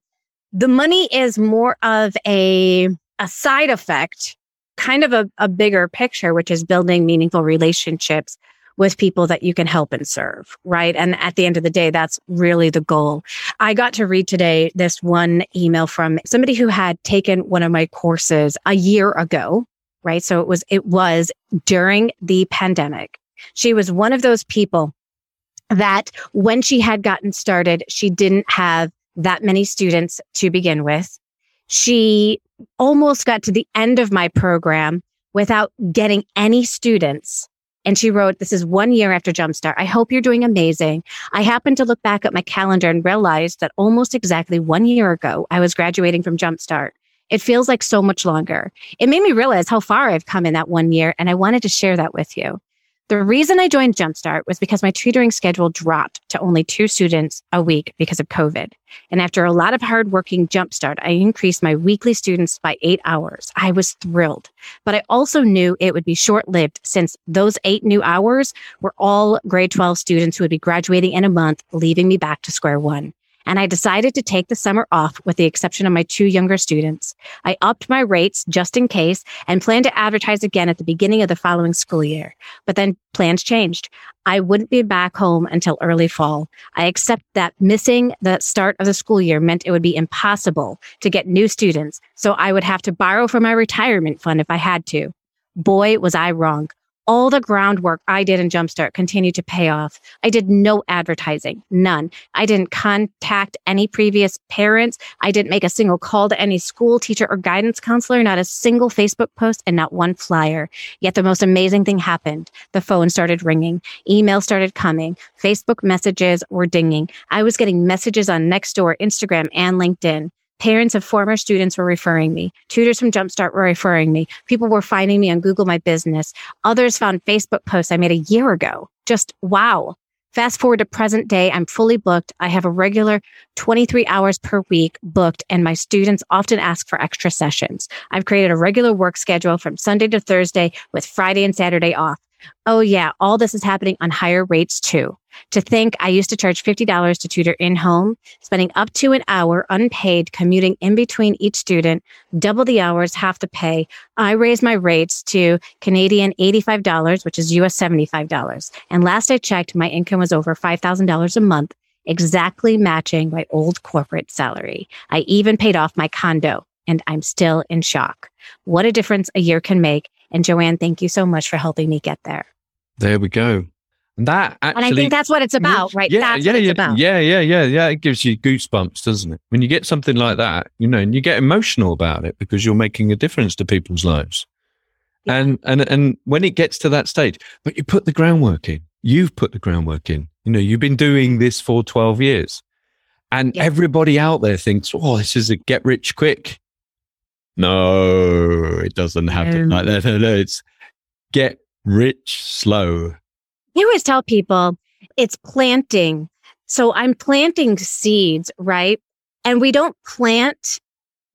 the 0.53 0.69
money 0.69 1.09
is 1.13 1.39
more 1.39 1.77
of 1.83 2.17
a 2.27 2.89
a 3.19 3.29
side 3.29 3.71
effect, 3.71 4.37
kind 4.77 5.03
of 5.03 5.13
a, 5.13 5.29
a 5.39 5.49
bigger 5.49 5.89
picture, 5.89 6.35
which 6.35 6.51
is 6.51 6.65
building 6.65 7.07
meaningful 7.07 7.43
relationships 7.43 8.39
with 8.77 8.99
people 8.99 9.27
that 9.27 9.43
you 9.43 9.55
can 9.55 9.67
help 9.67 9.93
and 9.93 10.07
serve, 10.07 10.57
right? 10.65 10.95
And 10.97 11.17
at 11.17 11.37
the 11.37 11.47
end 11.47 11.57
of 11.57 11.63
the 11.63 11.71
day, 11.71 11.91
that's 11.91 12.19
really 12.29 12.71
the 12.71 12.81
goal. 12.81 13.25
I 13.61 13.75
got 13.75 13.93
to 13.95 14.07
read 14.07 14.29
today 14.29 14.71
this 14.75 15.03
one 15.03 15.45
email 15.55 15.87
from 15.87 16.19
somebody 16.27 16.55
who 16.55 16.69
had 16.69 17.03
taken 17.03 17.41
one 17.49 17.63
of 17.63 17.73
my 17.73 17.87
courses 17.87 18.57
a 18.67 18.75
year 18.75 19.13
ago, 19.13 19.65
right? 20.03 20.23
So 20.23 20.41
it 20.41 20.47
was, 20.47 20.63
it 20.69 20.87
was 20.87 21.33
during 21.65 22.13
the 22.21 22.47
pandemic. 22.51 23.19
She 23.55 23.75
was 23.75 23.91
one 23.91 24.13
of 24.13 24.23
those 24.23 24.45
people 24.45 24.93
that 25.71 26.11
when 26.33 26.63
she 26.63 26.81
had 26.81 27.03
gotten 27.03 27.33
started, 27.33 27.83
she 27.89 28.11
didn't 28.11 28.45
have 28.49 28.91
that 29.17 29.43
many 29.43 29.65
students 29.65 30.21
to 30.35 30.51
begin 30.51 30.85
with. 30.85 31.19
She 31.69 32.41
almost 32.79 33.27
got 33.27 33.43
to 33.45 33.53
the 33.53 33.67
end 33.75 33.99
of 33.99 34.13
my 34.13 34.29
program 34.29 35.03
without 35.33 35.73
getting 35.93 36.25
any 36.37 36.65
students. 36.65 37.49
And 37.87 37.97
she 37.97 38.11
wrote, 38.11 38.39
This 38.41 38.53
is 38.53 38.67
one 38.67 38.93
year 38.93 39.13
after 39.13 39.33
Jumpstart. 39.33 39.75
I 39.79 39.85
hope 39.85 40.13
you're 40.13 40.21
doing 40.21 40.45
amazing. 40.45 41.05
I 41.33 41.43
happened 41.43 41.79
to 41.79 41.85
look 41.85 42.03
back 42.03 42.25
at 42.25 42.35
my 42.35 42.43
calendar 42.43 42.91
and 42.91 43.05
realized 43.05 43.61
that 43.61 43.73
almost 43.77 44.15
exactly 44.15 44.59
one 44.59 44.85
year 44.85 45.13
ago, 45.13 45.47
I 45.51 45.61
was 45.61 45.73
graduating 45.73 46.23
from 46.23 46.37
Jumpstart. 46.37 46.91
It 47.31 47.41
feels 47.41 47.69
like 47.69 47.83
so 47.83 48.03
much 48.03 48.25
longer. 48.25 48.73
It 48.99 49.09
made 49.09 49.23
me 49.23 49.33
realize 49.33 49.69
how 49.69 49.81
far 49.81 50.11
I've 50.11 50.27
come 50.27 50.47
in 50.47 50.55
that 50.55 50.69
one 50.69 50.93
year, 50.93 51.15
and 51.19 51.31
I 51.31 51.35
wanted 51.35 51.63
to 51.63 51.69
share 51.69 51.97
that 51.97 52.13
with 52.13 52.37
you. 52.37 52.61
The 53.09 53.23
reason 53.23 53.61
I 53.61 53.69
joined 53.69 53.95
Jumpstart 53.95 54.43
was 54.49 54.59
because 54.59 54.83
my 54.83 54.91
tutoring 54.91 55.31
schedule 55.31 55.71
dropped 55.71 56.29
to 56.31 56.41
only 56.41 56.65
two 56.65 56.89
students 56.89 57.41
a 57.53 57.63
week 57.63 57.95
because 57.99 58.19
of 58.19 58.29
COVID. 58.31 58.73
And 59.13 59.23
after 59.23 59.45
a 59.45 59.53
lot 59.53 59.75
of 59.75 59.81
hard 59.81 60.11
working 60.11 60.49
Jumpstart, 60.49 60.97
I 61.01 61.11
increased 61.11 61.63
my 61.63 61.77
weekly 61.77 62.15
students 62.15 62.59
by 62.59 62.77
eight 62.83 62.99
hours. 63.05 63.53
I 63.55 63.71
was 63.71 63.93
thrilled, 64.01 64.51
but 64.85 64.97
I 64.97 65.05
also 65.09 65.43
knew 65.43 65.77
it 65.79 65.95
would 65.95 66.05
be 66.05 66.17
short 66.17 66.49
lived 66.49 66.81
since 66.83 67.17
those 67.29 67.59
eight 67.63 67.85
new 67.85 68.03
hours 68.03 68.53
were 68.81 68.95
all 68.99 69.39
grade 69.47 69.71
12 69.71 69.99
students 69.99 70.37
who 70.37 70.43
would 70.43 70.51
be 70.51 70.59
graduating 70.59 71.13
in 71.13 71.23
a 71.23 71.29
month, 71.29 71.63
leaving 71.71 72.09
me 72.09 72.17
back 72.17 72.43
to 72.43 72.51
square 72.51 72.81
one 72.81 73.13
and 73.47 73.59
I 73.59 73.67
decided 73.67 74.15
to 74.15 74.23
take 74.23 74.49
the 74.49 74.55
summer 74.55 74.87
off 74.93 75.21
with 75.25 75.37
the 75.37 75.45
exception 75.45 75.87
of 75.87 75.93
my 75.93 76.03
two 76.03 76.27
younger 76.27 76.59
students. 76.59 77.15
I 77.45 77.57
upped 77.63 77.89
my 77.89 78.01
rates 78.01 78.45
just 78.49 78.77
in 78.77 78.89
case 78.89 79.25
and 79.47 79.63
planned 79.63 79.85
to 79.85 79.99
advertise 79.99 80.43
again 80.43 80.69
at 80.69 80.79
the 80.79 80.85
beginning 80.85 81.23
of 81.23 81.29
the 81.29 81.37
following 81.37 81.73
school 81.73 82.05
year. 82.05 82.35
But 82.67 82.77
then 82.77 82.97
plans 83.15 83.43
changed. 83.43 83.89
I 84.27 84.41
wouldn't 84.41 84.71
be 84.71 84.83
back 84.83 85.17
home 85.17 85.47
until 85.47 85.79
early 85.81 86.09
fall. 86.09 86.49
I 86.75 86.87
accept 86.87 87.23
that 87.35 87.55
missing 87.61 88.13
the 88.21 88.39
start 88.41 88.77
of 88.81 88.87
the 88.87 88.95
school 88.95 89.23
year 89.23 89.41
meant 89.41 89.65
it 89.65 89.71
would 89.71 89.83
be 89.83 89.97
impossible 89.97 90.81
to 91.01 91.09
get 91.09 91.27
new 91.27 91.49
students. 91.49 92.01
So 92.17 92.33
I 92.33 92.53
would 92.53 92.65
have 92.65 92.83
to 92.83 92.93
borrow 92.93 93.29
from 93.29 93.45
my 93.45 93.53
retirement 93.53 94.21
fund 94.21 94.41
if 94.41 94.51
I 94.51 94.57
had 94.57 94.85
to. 94.87 95.13
Boy, 95.55 95.99
was 95.99 96.15
I 96.15 96.33
wrong 96.33 96.69
all 97.07 97.31
the 97.31 97.41
groundwork 97.41 98.01
I 98.09 98.25
did 98.25 98.41
in 98.41 98.49
Jumpstart 98.49 98.95
continued 98.95 99.35
to 99.37 99.43
pay 99.43 99.69
off. 99.69 100.01
I 100.23 100.31
did 100.31 100.49
no 100.49 100.83
advertising, 100.89 101.63
none. 101.71 102.11
I 102.35 102.47
didn't 102.47 102.71
contact 102.71 103.57
any 103.67 103.87
previous 103.87 104.39
parents. 104.49 104.99
I 105.21 105.31
didn't 105.31 105.51
make 105.51 105.65
a 105.65 105.71
single 105.71 105.99
call 105.99 106.29
to 106.29 106.41
any 106.41 106.59
school 106.59 106.99
teacher 106.99 107.27
or 107.31 107.37
guidance 107.37 107.81
counselor, 107.81 108.23
not 108.23 108.39
a 108.39 108.45
single 108.45 108.91
Facebook 108.91 109.29
post 109.37 109.63
and 109.67 109.77
not 109.77 109.93
one 109.93 110.15
flyer. 110.15 110.69
Yet 111.01 111.15
the 111.15 111.23
most 111.23 111.43
amazing 111.43 111.85
thing 111.85 111.99
happened. 111.99 112.51
The 112.73 112.81
phone 112.81 113.11
started 113.11 113.43
ringing. 113.43 113.81
Email 114.09 114.41
started 114.41 114.75
coming. 114.75 115.17
Facebook 115.41 115.83
messages 115.83 116.43
were 116.51 116.67
dinging. 116.67 117.09
I 117.31 117.43
was 117.43 117.57
getting 117.57 117.87
messages 117.87 118.29
on 118.29 118.51
Nextdoor, 118.51 118.97
Instagram, 119.01 119.49
and 119.53 119.79
LinkedIn. 119.81 120.31
Parents 120.59 120.95
of 120.95 121.05
former 121.05 121.37
students 121.37 121.77
were 121.77 121.85
referring 121.85 122.33
me. 122.33 122.53
Tutors 122.69 122.99
from 122.99 123.11
Jumpstart 123.11 123.53
were 123.53 123.63
referring 123.63 124.13
me. 124.13 124.27
People 124.47 124.69
were 124.69 124.83
finding 124.83 125.21
me 125.21 125.31
on 125.31 125.41
Google 125.41 125.67
My 125.67 125.79
Business. 125.79 126.33
Others 126.65 126.97
found 126.97 127.25
Facebook 127.25 127.65
posts 127.67 127.93
I 127.93 127.99
made 127.99 128.11
a 128.11 128.25
year 128.33 128.53
ago. 128.53 128.89
Just 129.05 129.35
wow. 129.43 129.97
Fast 130.33 130.61
forward 130.61 130.79
to 130.79 130.85
present 130.85 131.29
day, 131.29 131.51
I'm 131.51 131.65
fully 131.65 131.97
booked. 131.97 132.33
I 132.41 132.49
have 132.49 132.67
a 132.67 132.71
regular 132.71 133.23
23 133.55 134.07
hours 134.07 134.39
per 134.39 134.63
week 134.69 134.99
booked, 135.03 135.43
and 135.49 135.65
my 135.65 135.73
students 135.73 136.23
often 136.29 136.59
ask 136.59 136.87
for 136.89 137.01
extra 137.01 137.31
sessions. 137.31 137.89
I've 138.11 138.27
created 138.27 138.51
a 138.51 138.57
regular 138.57 138.93
work 138.93 139.17
schedule 139.17 139.57
from 139.57 139.79
Sunday 139.79 140.09
to 140.09 140.21
Thursday 140.21 140.73
with 140.93 141.07
Friday 141.07 141.43
and 141.43 141.57
Saturday 141.57 141.95
off. 141.95 142.19
Oh, 142.67 142.81
yeah, 142.81 143.13
all 143.19 143.39
this 143.39 143.55
is 143.55 143.63
happening 143.63 143.97
on 144.01 144.11
higher 144.11 144.45
rates 144.45 144.79
too. 144.79 145.17
To 145.53 145.61
think 145.61 145.95
I 146.01 146.09
used 146.09 146.31
to 146.31 146.37
charge 146.37 146.63
$50 146.63 147.19
to 147.19 147.29
tutor 147.29 147.53
in 147.53 147.77
home, 147.77 148.17
spending 148.41 148.71
up 148.75 148.93
to 148.95 149.13
an 149.13 149.23
hour 149.29 149.67
unpaid 149.71 150.33
commuting 150.33 150.77
in 150.81 150.95
between 150.95 151.37
each 151.41 151.57
student, 151.57 152.03
double 152.39 152.65
the 152.65 152.81
hours, 152.81 153.15
half 153.15 153.39
the 153.39 153.49
pay. 153.49 153.87
I 154.17 154.33
raised 154.33 154.63
my 154.63 154.73
rates 154.73 155.23
to 155.25 155.59
Canadian 155.81 156.33
$85, 156.39 157.25
which 157.25 157.39
is 157.39 157.53
US 157.55 157.77
$75. 157.77 158.71
And 158.91 159.05
last 159.05 159.31
I 159.31 159.39
checked, 159.39 159.75
my 159.75 159.89
income 159.89 160.21
was 160.21 160.33
over 160.33 160.55
$5,000 160.55 161.37
a 161.37 161.41
month, 161.41 161.75
exactly 162.05 162.77
matching 162.77 163.31
my 163.31 163.47
old 163.51 163.83
corporate 163.83 164.31
salary. 164.31 164.89
I 165.11 165.21
even 165.21 165.57
paid 165.57 165.77
off 165.77 165.97
my 165.97 166.09
condo 166.09 166.67
and 166.87 167.03
I'm 167.07 167.23
still 167.23 167.65
in 167.69 167.83
shock. 167.83 168.31
What 168.65 168.87
a 168.87 168.93
difference 168.93 169.31
a 169.35 169.41
year 169.41 169.61
can 169.61 169.81
make. 169.81 170.09
And 170.31 170.45
Joanne, 170.45 170.79
thank 170.79 171.03
you 171.03 171.09
so 171.09 171.27
much 171.27 171.49
for 171.49 171.57
helping 171.57 171.89
me 171.89 172.01
get 172.01 172.19
there. 172.25 172.47
There 172.99 173.19
we 173.19 173.29
go. 173.29 173.67
That 174.19 174.57
actually, 174.63 174.85
and 174.85 174.95
I 174.95 174.97
think 174.97 175.11
that's 175.11 175.29
what 175.29 175.43
it's 175.43 175.53
about, 175.53 175.93
right? 175.93 176.11
Yeah, 176.11 176.21
that's 176.21 176.45
yeah, 176.45 176.53
what 176.53 176.63
yeah, 176.63 176.71
about. 176.71 176.99
yeah, 176.99 177.19
yeah, 177.19 177.41
yeah, 177.41 177.65
yeah. 177.65 177.89
It 177.89 178.01
gives 178.01 178.25
you 178.25 178.39
goosebumps, 178.39 179.05
doesn't 179.05 179.35
it? 179.35 179.41
When 179.51 179.61
you 179.61 179.69
get 179.69 179.85
something 179.85 180.17
like 180.17 180.39
that, 180.39 180.69
you 180.79 180.89
know, 180.89 180.99
and 180.99 181.15
you 181.15 181.21
get 181.21 181.37
emotional 181.37 181.93
about 181.93 182.25
it 182.25 182.39
because 182.39 182.65
you're 182.65 182.75
making 182.75 183.13
a 183.13 183.17
difference 183.17 183.55
to 183.57 183.67
people's 183.67 184.07
lives. 184.07 184.47
Yeah. 185.27 185.37
And 185.37 185.59
and 185.65 185.89
and 185.91 186.17
when 186.25 186.45
it 186.45 186.55
gets 186.55 186.79
to 186.79 186.89
that 186.89 187.09
stage, 187.09 187.39
but 187.63 187.77
you 187.77 187.85
put 187.85 188.07
the 188.07 188.13
groundwork 188.13 188.71
in. 188.71 188.81
You've 189.03 189.37
put 189.37 189.53
the 189.53 189.59
groundwork 189.59 190.09
in. 190.09 190.29
You 190.45 190.53
know, 190.53 190.59
you've 190.59 190.81
been 190.81 190.97
doing 190.97 191.39
this 191.39 191.61
for 191.61 191.85
12 191.85 192.21
years. 192.23 192.63
And 193.33 193.55
yeah. 193.55 193.65
everybody 193.65 194.19
out 194.19 194.41
there 194.41 194.57
thinks, 194.57 194.93
oh, 194.95 195.19
this 195.19 195.37
is 195.37 195.51
a 195.51 195.57
get 195.57 195.85
rich 195.85 196.17
quick. 196.17 196.59
No, 197.57 198.63
it 198.79 198.95
doesn't 198.95 199.29
happen 199.29 199.69
like 199.69 199.87
that. 199.87 200.05
No, 200.05 200.19
no, 200.19 200.35
it's 200.35 200.63
get 201.33 201.59
rich 201.85 202.43
slow. 202.43 203.15
I 203.77 203.83
always 203.83 204.03
tell 204.03 204.23
people 204.23 204.79
it's 205.17 205.37
planting. 205.37 206.29
So 206.67 206.93
I'm 206.95 207.15
planting 207.15 207.79
seeds, 207.79 208.51
right? 208.59 209.01
And 209.45 209.61
we 209.61 209.71
don't 209.71 209.97
plant, 210.07 210.81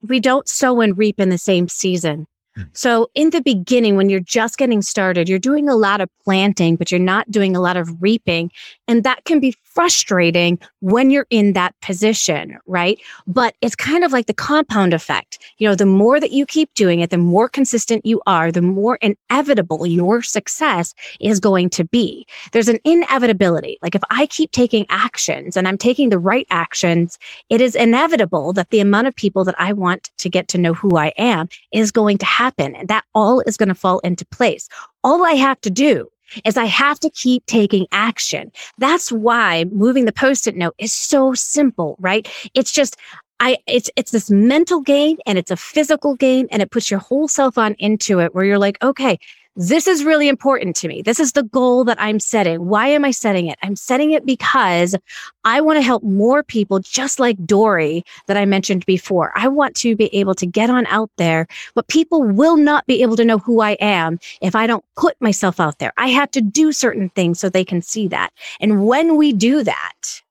we 0.01 0.19
don't 0.19 0.47
sow 0.47 0.81
and 0.81 0.97
reap 0.97 1.19
in 1.19 1.29
the 1.29 1.37
same 1.37 1.67
season. 1.69 2.27
Hmm. 2.55 2.63
So 2.73 3.09
in 3.15 3.29
the 3.29 3.41
beginning, 3.41 3.95
when 3.95 4.09
you're 4.09 4.19
just 4.19 4.57
getting 4.57 4.81
started, 4.81 5.29
you're 5.29 5.39
doing 5.39 5.69
a 5.69 5.75
lot 5.75 6.01
of 6.01 6.09
planting, 6.23 6.75
but 6.75 6.91
you're 6.91 6.99
not 6.99 7.31
doing 7.31 7.55
a 7.55 7.61
lot 7.61 7.77
of 7.77 7.89
reaping. 8.01 8.51
And 8.87 9.03
that 9.03 9.23
can 9.23 9.39
be 9.39 9.55
frustrating 9.73 10.59
when 10.79 11.09
you're 11.09 11.27
in 11.29 11.53
that 11.53 11.73
position, 11.81 12.57
right? 12.65 12.99
But 13.27 13.55
it's 13.61 13.75
kind 13.75 14.03
of 14.03 14.11
like 14.11 14.25
the 14.25 14.33
compound 14.33 14.93
effect. 14.93 15.39
You 15.57 15.67
know, 15.67 15.75
the 15.75 15.85
more 15.85 16.19
that 16.19 16.31
you 16.31 16.45
keep 16.45 16.73
doing 16.73 16.99
it, 16.99 17.09
the 17.09 17.17
more 17.17 17.47
consistent 17.47 18.05
you 18.05 18.21
are, 18.27 18.51
the 18.51 18.61
more 18.61 18.99
inevitable 19.01 19.85
your 19.85 20.21
success 20.21 20.93
is 21.19 21.39
going 21.39 21.69
to 21.71 21.85
be. 21.85 22.25
There's 22.51 22.67
an 22.67 22.79
inevitability. 22.83 23.77
Like 23.81 23.95
if 23.95 24.03
I 24.09 24.25
keep 24.25 24.51
taking 24.51 24.85
actions 24.89 25.55
and 25.55 25.67
I'm 25.67 25.77
taking 25.77 26.09
the 26.09 26.19
right 26.19 26.47
actions, 26.49 27.17
it 27.49 27.61
is 27.61 27.75
inevitable 27.75 28.53
that 28.53 28.69
the 28.69 28.79
amount 28.79 29.07
of 29.07 29.15
people 29.15 29.43
that 29.45 29.55
I 29.57 29.73
want 29.73 30.11
to 30.17 30.29
get 30.29 30.47
to 30.49 30.57
know 30.57 30.73
who 30.73 30.97
I 30.97 31.13
am 31.17 31.47
is 31.71 31.91
going 31.91 32.17
to 32.19 32.25
happen. 32.25 32.75
And 32.75 32.87
that 32.89 33.05
all 33.15 33.41
is 33.41 33.57
going 33.57 33.69
to 33.69 33.75
fall 33.75 33.99
into 33.99 34.25
place. 34.25 34.67
All 35.03 35.25
I 35.25 35.33
have 35.33 35.59
to 35.61 35.69
do 35.69 36.10
is 36.45 36.57
I 36.57 36.65
have 36.65 36.99
to 37.01 37.09
keep 37.09 37.45
taking 37.45 37.87
action. 37.91 38.51
That's 38.77 39.11
why 39.11 39.65
moving 39.71 40.05
the 40.05 40.11
post-it 40.11 40.55
note 40.55 40.75
is 40.77 40.93
so 40.93 41.33
simple, 41.33 41.95
right? 41.99 42.29
It's 42.53 42.71
just, 42.71 42.97
I, 43.39 43.57
it's, 43.67 43.89
it's 43.95 44.11
this 44.11 44.29
mental 44.29 44.81
game 44.81 45.17
and 45.25 45.37
it's 45.37 45.51
a 45.51 45.57
physical 45.57 46.15
game 46.15 46.47
and 46.51 46.61
it 46.61 46.71
puts 46.71 46.91
your 46.91 46.99
whole 46.99 47.27
self 47.27 47.57
on 47.57 47.73
into 47.79 48.19
it 48.19 48.35
where 48.35 48.45
you're 48.45 48.59
like, 48.59 48.77
okay, 48.83 49.17
this 49.55 49.85
is 49.85 50.05
really 50.05 50.29
important 50.29 50.75
to 50.77 50.87
me. 50.87 51.01
This 51.01 51.19
is 51.19 51.33
the 51.33 51.43
goal 51.43 51.83
that 51.83 52.01
I'm 52.01 52.19
setting. 52.19 52.65
Why 52.67 52.87
am 52.87 53.03
I 53.03 53.11
setting 53.11 53.47
it? 53.47 53.59
I'm 53.61 53.75
setting 53.75 54.11
it 54.11 54.25
because 54.25 54.95
I 55.43 55.59
want 55.59 55.77
to 55.77 55.81
help 55.81 56.03
more 56.03 56.41
people, 56.41 56.79
just 56.79 57.19
like 57.19 57.45
Dory 57.45 58.03
that 58.27 58.37
I 58.37 58.45
mentioned 58.45 58.85
before. 58.85 59.33
I 59.35 59.49
want 59.49 59.75
to 59.77 59.95
be 59.95 60.13
able 60.15 60.35
to 60.35 60.45
get 60.45 60.69
on 60.69 60.85
out 60.87 61.11
there, 61.17 61.47
but 61.75 61.87
people 61.89 62.23
will 62.23 62.55
not 62.55 62.85
be 62.85 63.01
able 63.01 63.17
to 63.17 63.25
know 63.25 63.39
who 63.39 63.61
I 63.61 63.71
am 63.81 64.19
if 64.41 64.55
I 64.55 64.67
don't 64.67 64.85
put 64.95 65.19
myself 65.19 65.59
out 65.59 65.79
there. 65.79 65.91
I 65.97 66.07
have 66.07 66.31
to 66.31 66.41
do 66.41 66.71
certain 66.71 67.09
things 67.09 67.39
so 67.39 67.49
they 67.49 67.65
can 67.65 67.81
see 67.81 68.07
that. 68.07 68.31
And 68.61 68.85
when 68.85 69.17
we 69.17 69.33
do 69.33 69.63
that, 69.63 70.21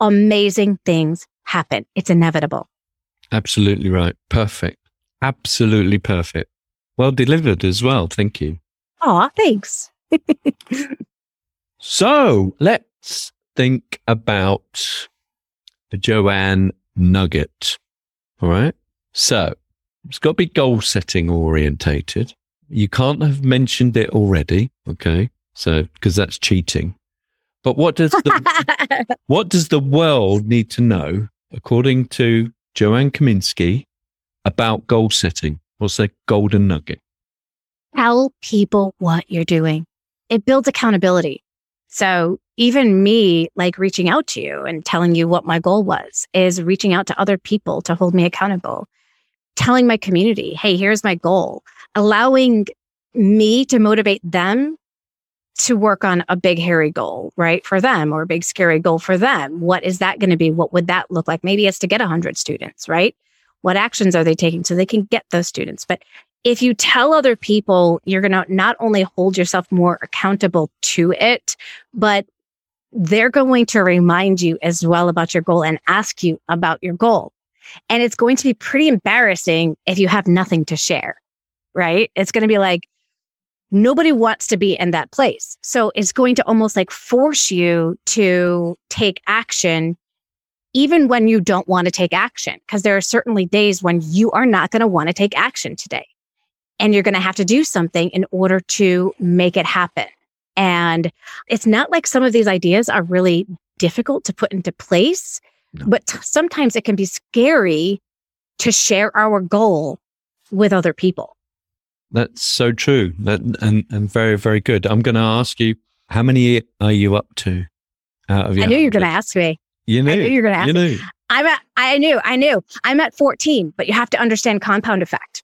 amazing 0.00 0.78
things 0.86 1.26
happen. 1.44 1.84
It's 1.94 2.08
inevitable. 2.08 2.68
Absolutely 3.30 3.90
right. 3.90 4.16
Perfect. 4.30 4.78
Absolutely 5.20 5.98
perfect. 5.98 6.50
Well 6.96 7.12
delivered 7.12 7.64
as 7.64 7.82
well. 7.82 8.06
Thank 8.06 8.40
you. 8.40 8.58
Aw, 9.02 9.28
thanks. 9.36 9.90
so 11.78 12.54
let's 12.60 13.32
think 13.56 14.00
about 14.06 15.08
the 15.90 15.96
Joanne 15.96 16.72
nugget. 16.94 17.78
All 18.40 18.48
right. 18.48 18.74
So 19.12 19.54
it's 20.08 20.18
got 20.18 20.30
to 20.30 20.34
be 20.34 20.46
goal 20.46 20.80
setting 20.80 21.30
orientated. 21.30 22.34
You 22.68 22.88
can't 22.88 23.22
have 23.22 23.44
mentioned 23.44 23.96
it 23.96 24.10
already. 24.10 24.70
Okay. 24.88 25.30
So, 25.54 25.82
because 25.94 26.16
that's 26.16 26.38
cheating. 26.38 26.94
But 27.62 27.76
what 27.76 27.96
does 27.96 28.10
the, 28.10 29.16
what 29.26 29.48
does 29.48 29.68
the 29.68 29.78
world 29.80 30.46
need 30.46 30.70
to 30.70 30.80
know, 30.80 31.28
according 31.52 32.06
to 32.06 32.52
Joanne 32.74 33.10
Kaminski, 33.10 33.84
about 34.44 34.86
goal 34.86 35.10
setting? 35.10 35.60
What's 35.78 35.98
their 35.98 36.10
golden 36.26 36.68
nugget? 36.68 37.00
Tell 37.94 38.32
people 38.42 38.94
what 38.98 39.30
you're 39.30 39.44
doing. 39.44 39.86
It 40.28 40.44
builds 40.44 40.68
accountability. 40.68 41.42
So 41.88 42.38
even 42.56 43.02
me, 43.02 43.48
like 43.54 43.76
reaching 43.78 44.08
out 44.08 44.26
to 44.28 44.40
you 44.40 44.62
and 44.62 44.84
telling 44.84 45.14
you 45.14 45.28
what 45.28 45.44
my 45.44 45.58
goal 45.58 45.84
was 45.84 46.26
is 46.32 46.62
reaching 46.62 46.94
out 46.94 47.06
to 47.08 47.20
other 47.20 47.36
people 47.36 47.82
to 47.82 47.94
hold 47.94 48.14
me 48.14 48.24
accountable, 48.24 48.88
telling 49.56 49.86
my 49.86 49.98
community, 49.98 50.54
Hey, 50.54 50.76
here's 50.76 51.04
my 51.04 51.14
goal, 51.14 51.62
allowing 51.94 52.66
me 53.14 53.64
to 53.66 53.78
motivate 53.78 54.22
them 54.24 54.76
to 55.58 55.76
work 55.76 56.02
on 56.02 56.24
a 56.28 56.36
big 56.36 56.58
hairy 56.58 56.90
goal, 56.90 57.32
right? 57.36 57.64
For 57.66 57.80
them 57.80 58.12
or 58.12 58.22
a 58.22 58.26
big 58.26 58.42
scary 58.42 58.78
goal 58.78 58.98
for 58.98 59.18
them. 59.18 59.60
What 59.60 59.84
is 59.84 59.98
that 59.98 60.18
going 60.18 60.30
to 60.30 60.36
be? 60.36 60.50
What 60.50 60.72
would 60.72 60.86
that 60.86 61.10
look 61.10 61.28
like? 61.28 61.44
Maybe 61.44 61.66
it's 61.66 61.78
to 61.80 61.86
get 61.86 62.00
100 62.00 62.38
students, 62.38 62.88
right? 62.88 63.14
What 63.60 63.76
actions 63.76 64.16
are 64.16 64.24
they 64.24 64.34
taking 64.34 64.64
so 64.64 64.74
they 64.74 64.86
can 64.86 65.04
get 65.04 65.24
those 65.30 65.46
students? 65.46 65.84
But 65.84 66.02
if 66.44 66.60
you 66.60 66.74
tell 66.74 67.12
other 67.12 67.36
people, 67.36 68.00
you're 68.04 68.20
going 68.20 68.32
to 68.32 68.44
not 68.48 68.76
only 68.80 69.02
hold 69.02 69.36
yourself 69.36 69.70
more 69.70 69.98
accountable 70.02 70.70
to 70.82 71.12
it, 71.12 71.56
but 71.94 72.26
they're 72.92 73.30
going 73.30 73.66
to 73.66 73.82
remind 73.82 74.42
you 74.42 74.58
as 74.62 74.86
well 74.86 75.08
about 75.08 75.34
your 75.34 75.42
goal 75.42 75.64
and 75.64 75.78
ask 75.86 76.22
you 76.22 76.40
about 76.48 76.82
your 76.82 76.94
goal. 76.94 77.32
And 77.88 78.02
it's 78.02 78.16
going 78.16 78.36
to 78.36 78.44
be 78.44 78.54
pretty 78.54 78.88
embarrassing 78.88 79.76
if 79.86 79.98
you 79.98 80.08
have 80.08 80.26
nothing 80.26 80.64
to 80.66 80.76
share, 80.76 81.16
right? 81.74 82.10
It's 82.16 82.32
going 82.32 82.42
to 82.42 82.48
be 82.48 82.58
like, 82.58 82.88
nobody 83.70 84.12
wants 84.12 84.48
to 84.48 84.56
be 84.56 84.74
in 84.74 84.90
that 84.90 85.12
place. 85.12 85.56
So 85.62 85.92
it's 85.94 86.12
going 86.12 86.34
to 86.34 86.46
almost 86.46 86.76
like 86.76 86.90
force 86.90 87.50
you 87.50 87.96
to 88.06 88.76
take 88.90 89.22
action 89.26 89.96
even 90.74 91.06
when 91.06 91.28
you 91.28 91.40
don't 91.40 91.68
want 91.68 91.86
to 91.86 91.90
take 91.90 92.12
action. 92.12 92.58
Cause 92.66 92.82
there 92.82 92.96
are 92.96 93.02
certainly 93.02 93.46
days 93.46 93.82
when 93.82 94.00
you 94.02 94.30
are 94.32 94.46
not 94.46 94.70
going 94.70 94.80
to 94.80 94.86
want 94.86 95.08
to 95.08 95.14
take 95.14 95.38
action 95.38 95.76
today 95.76 96.06
and 96.78 96.94
you're 96.94 97.02
going 97.02 97.14
to 97.14 97.20
have 97.20 97.36
to 97.36 97.44
do 97.44 97.64
something 97.64 98.10
in 98.10 98.24
order 98.30 98.60
to 98.60 99.14
make 99.18 99.56
it 99.56 99.66
happen. 99.66 100.06
And 100.56 101.10
it's 101.48 101.66
not 101.66 101.90
like 101.90 102.06
some 102.06 102.22
of 102.22 102.32
these 102.32 102.46
ideas 102.46 102.88
are 102.88 103.02
really 103.02 103.46
difficult 103.78 104.24
to 104.24 104.34
put 104.34 104.52
into 104.52 104.72
place, 104.72 105.40
no. 105.72 105.86
but 105.86 106.06
t- 106.06 106.18
sometimes 106.22 106.76
it 106.76 106.84
can 106.84 106.96
be 106.96 107.06
scary 107.06 108.00
to 108.58 108.70
share 108.70 109.16
our 109.16 109.40
goal 109.40 109.98
with 110.50 110.72
other 110.72 110.92
people. 110.92 111.36
That's 112.10 112.42
so 112.42 112.72
true. 112.72 113.14
That, 113.20 113.40
and, 113.62 113.86
and 113.90 114.12
very, 114.12 114.36
very 114.36 114.60
good. 114.60 114.86
I'm 114.86 115.00
going 115.00 115.14
to 115.14 115.20
ask 115.20 115.58
you, 115.58 115.76
how 116.10 116.22
many 116.22 116.62
are 116.80 116.92
you 116.92 117.16
up 117.16 117.26
to 117.36 117.64
out 118.28 118.50
of 118.50 118.56
your 118.56 118.66
I 118.66 118.68
knew 118.68 118.76
you 118.76 118.84
were 118.84 118.90
going 118.90 119.02
to 119.02 119.08
ask 119.08 119.34
me. 119.34 119.58
You 119.86 120.02
knew. 120.02 120.12
I 120.12 120.16
knew 120.16 120.28
you 120.28 120.42
were 120.42 120.42
going 120.42 120.54
to 120.54 120.58
ask 120.58 120.66
you 120.66 120.72
knew. 120.74 120.98
I'm 121.30 121.46
at, 121.46 121.60
I 121.76 121.98
knew, 121.98 122.20
I 122.24 122.36
knew. 122.36 122.62
I'm 122.84 123.00
at 123.00 123.16
14, 123.16 123.72
but 123.76 123.86
you 123.88 123.94
have 123.94 124.10
to 124.10 124.20
understand 124.20 124.60
compound 124.60 125.02
effect, 125.02 125.41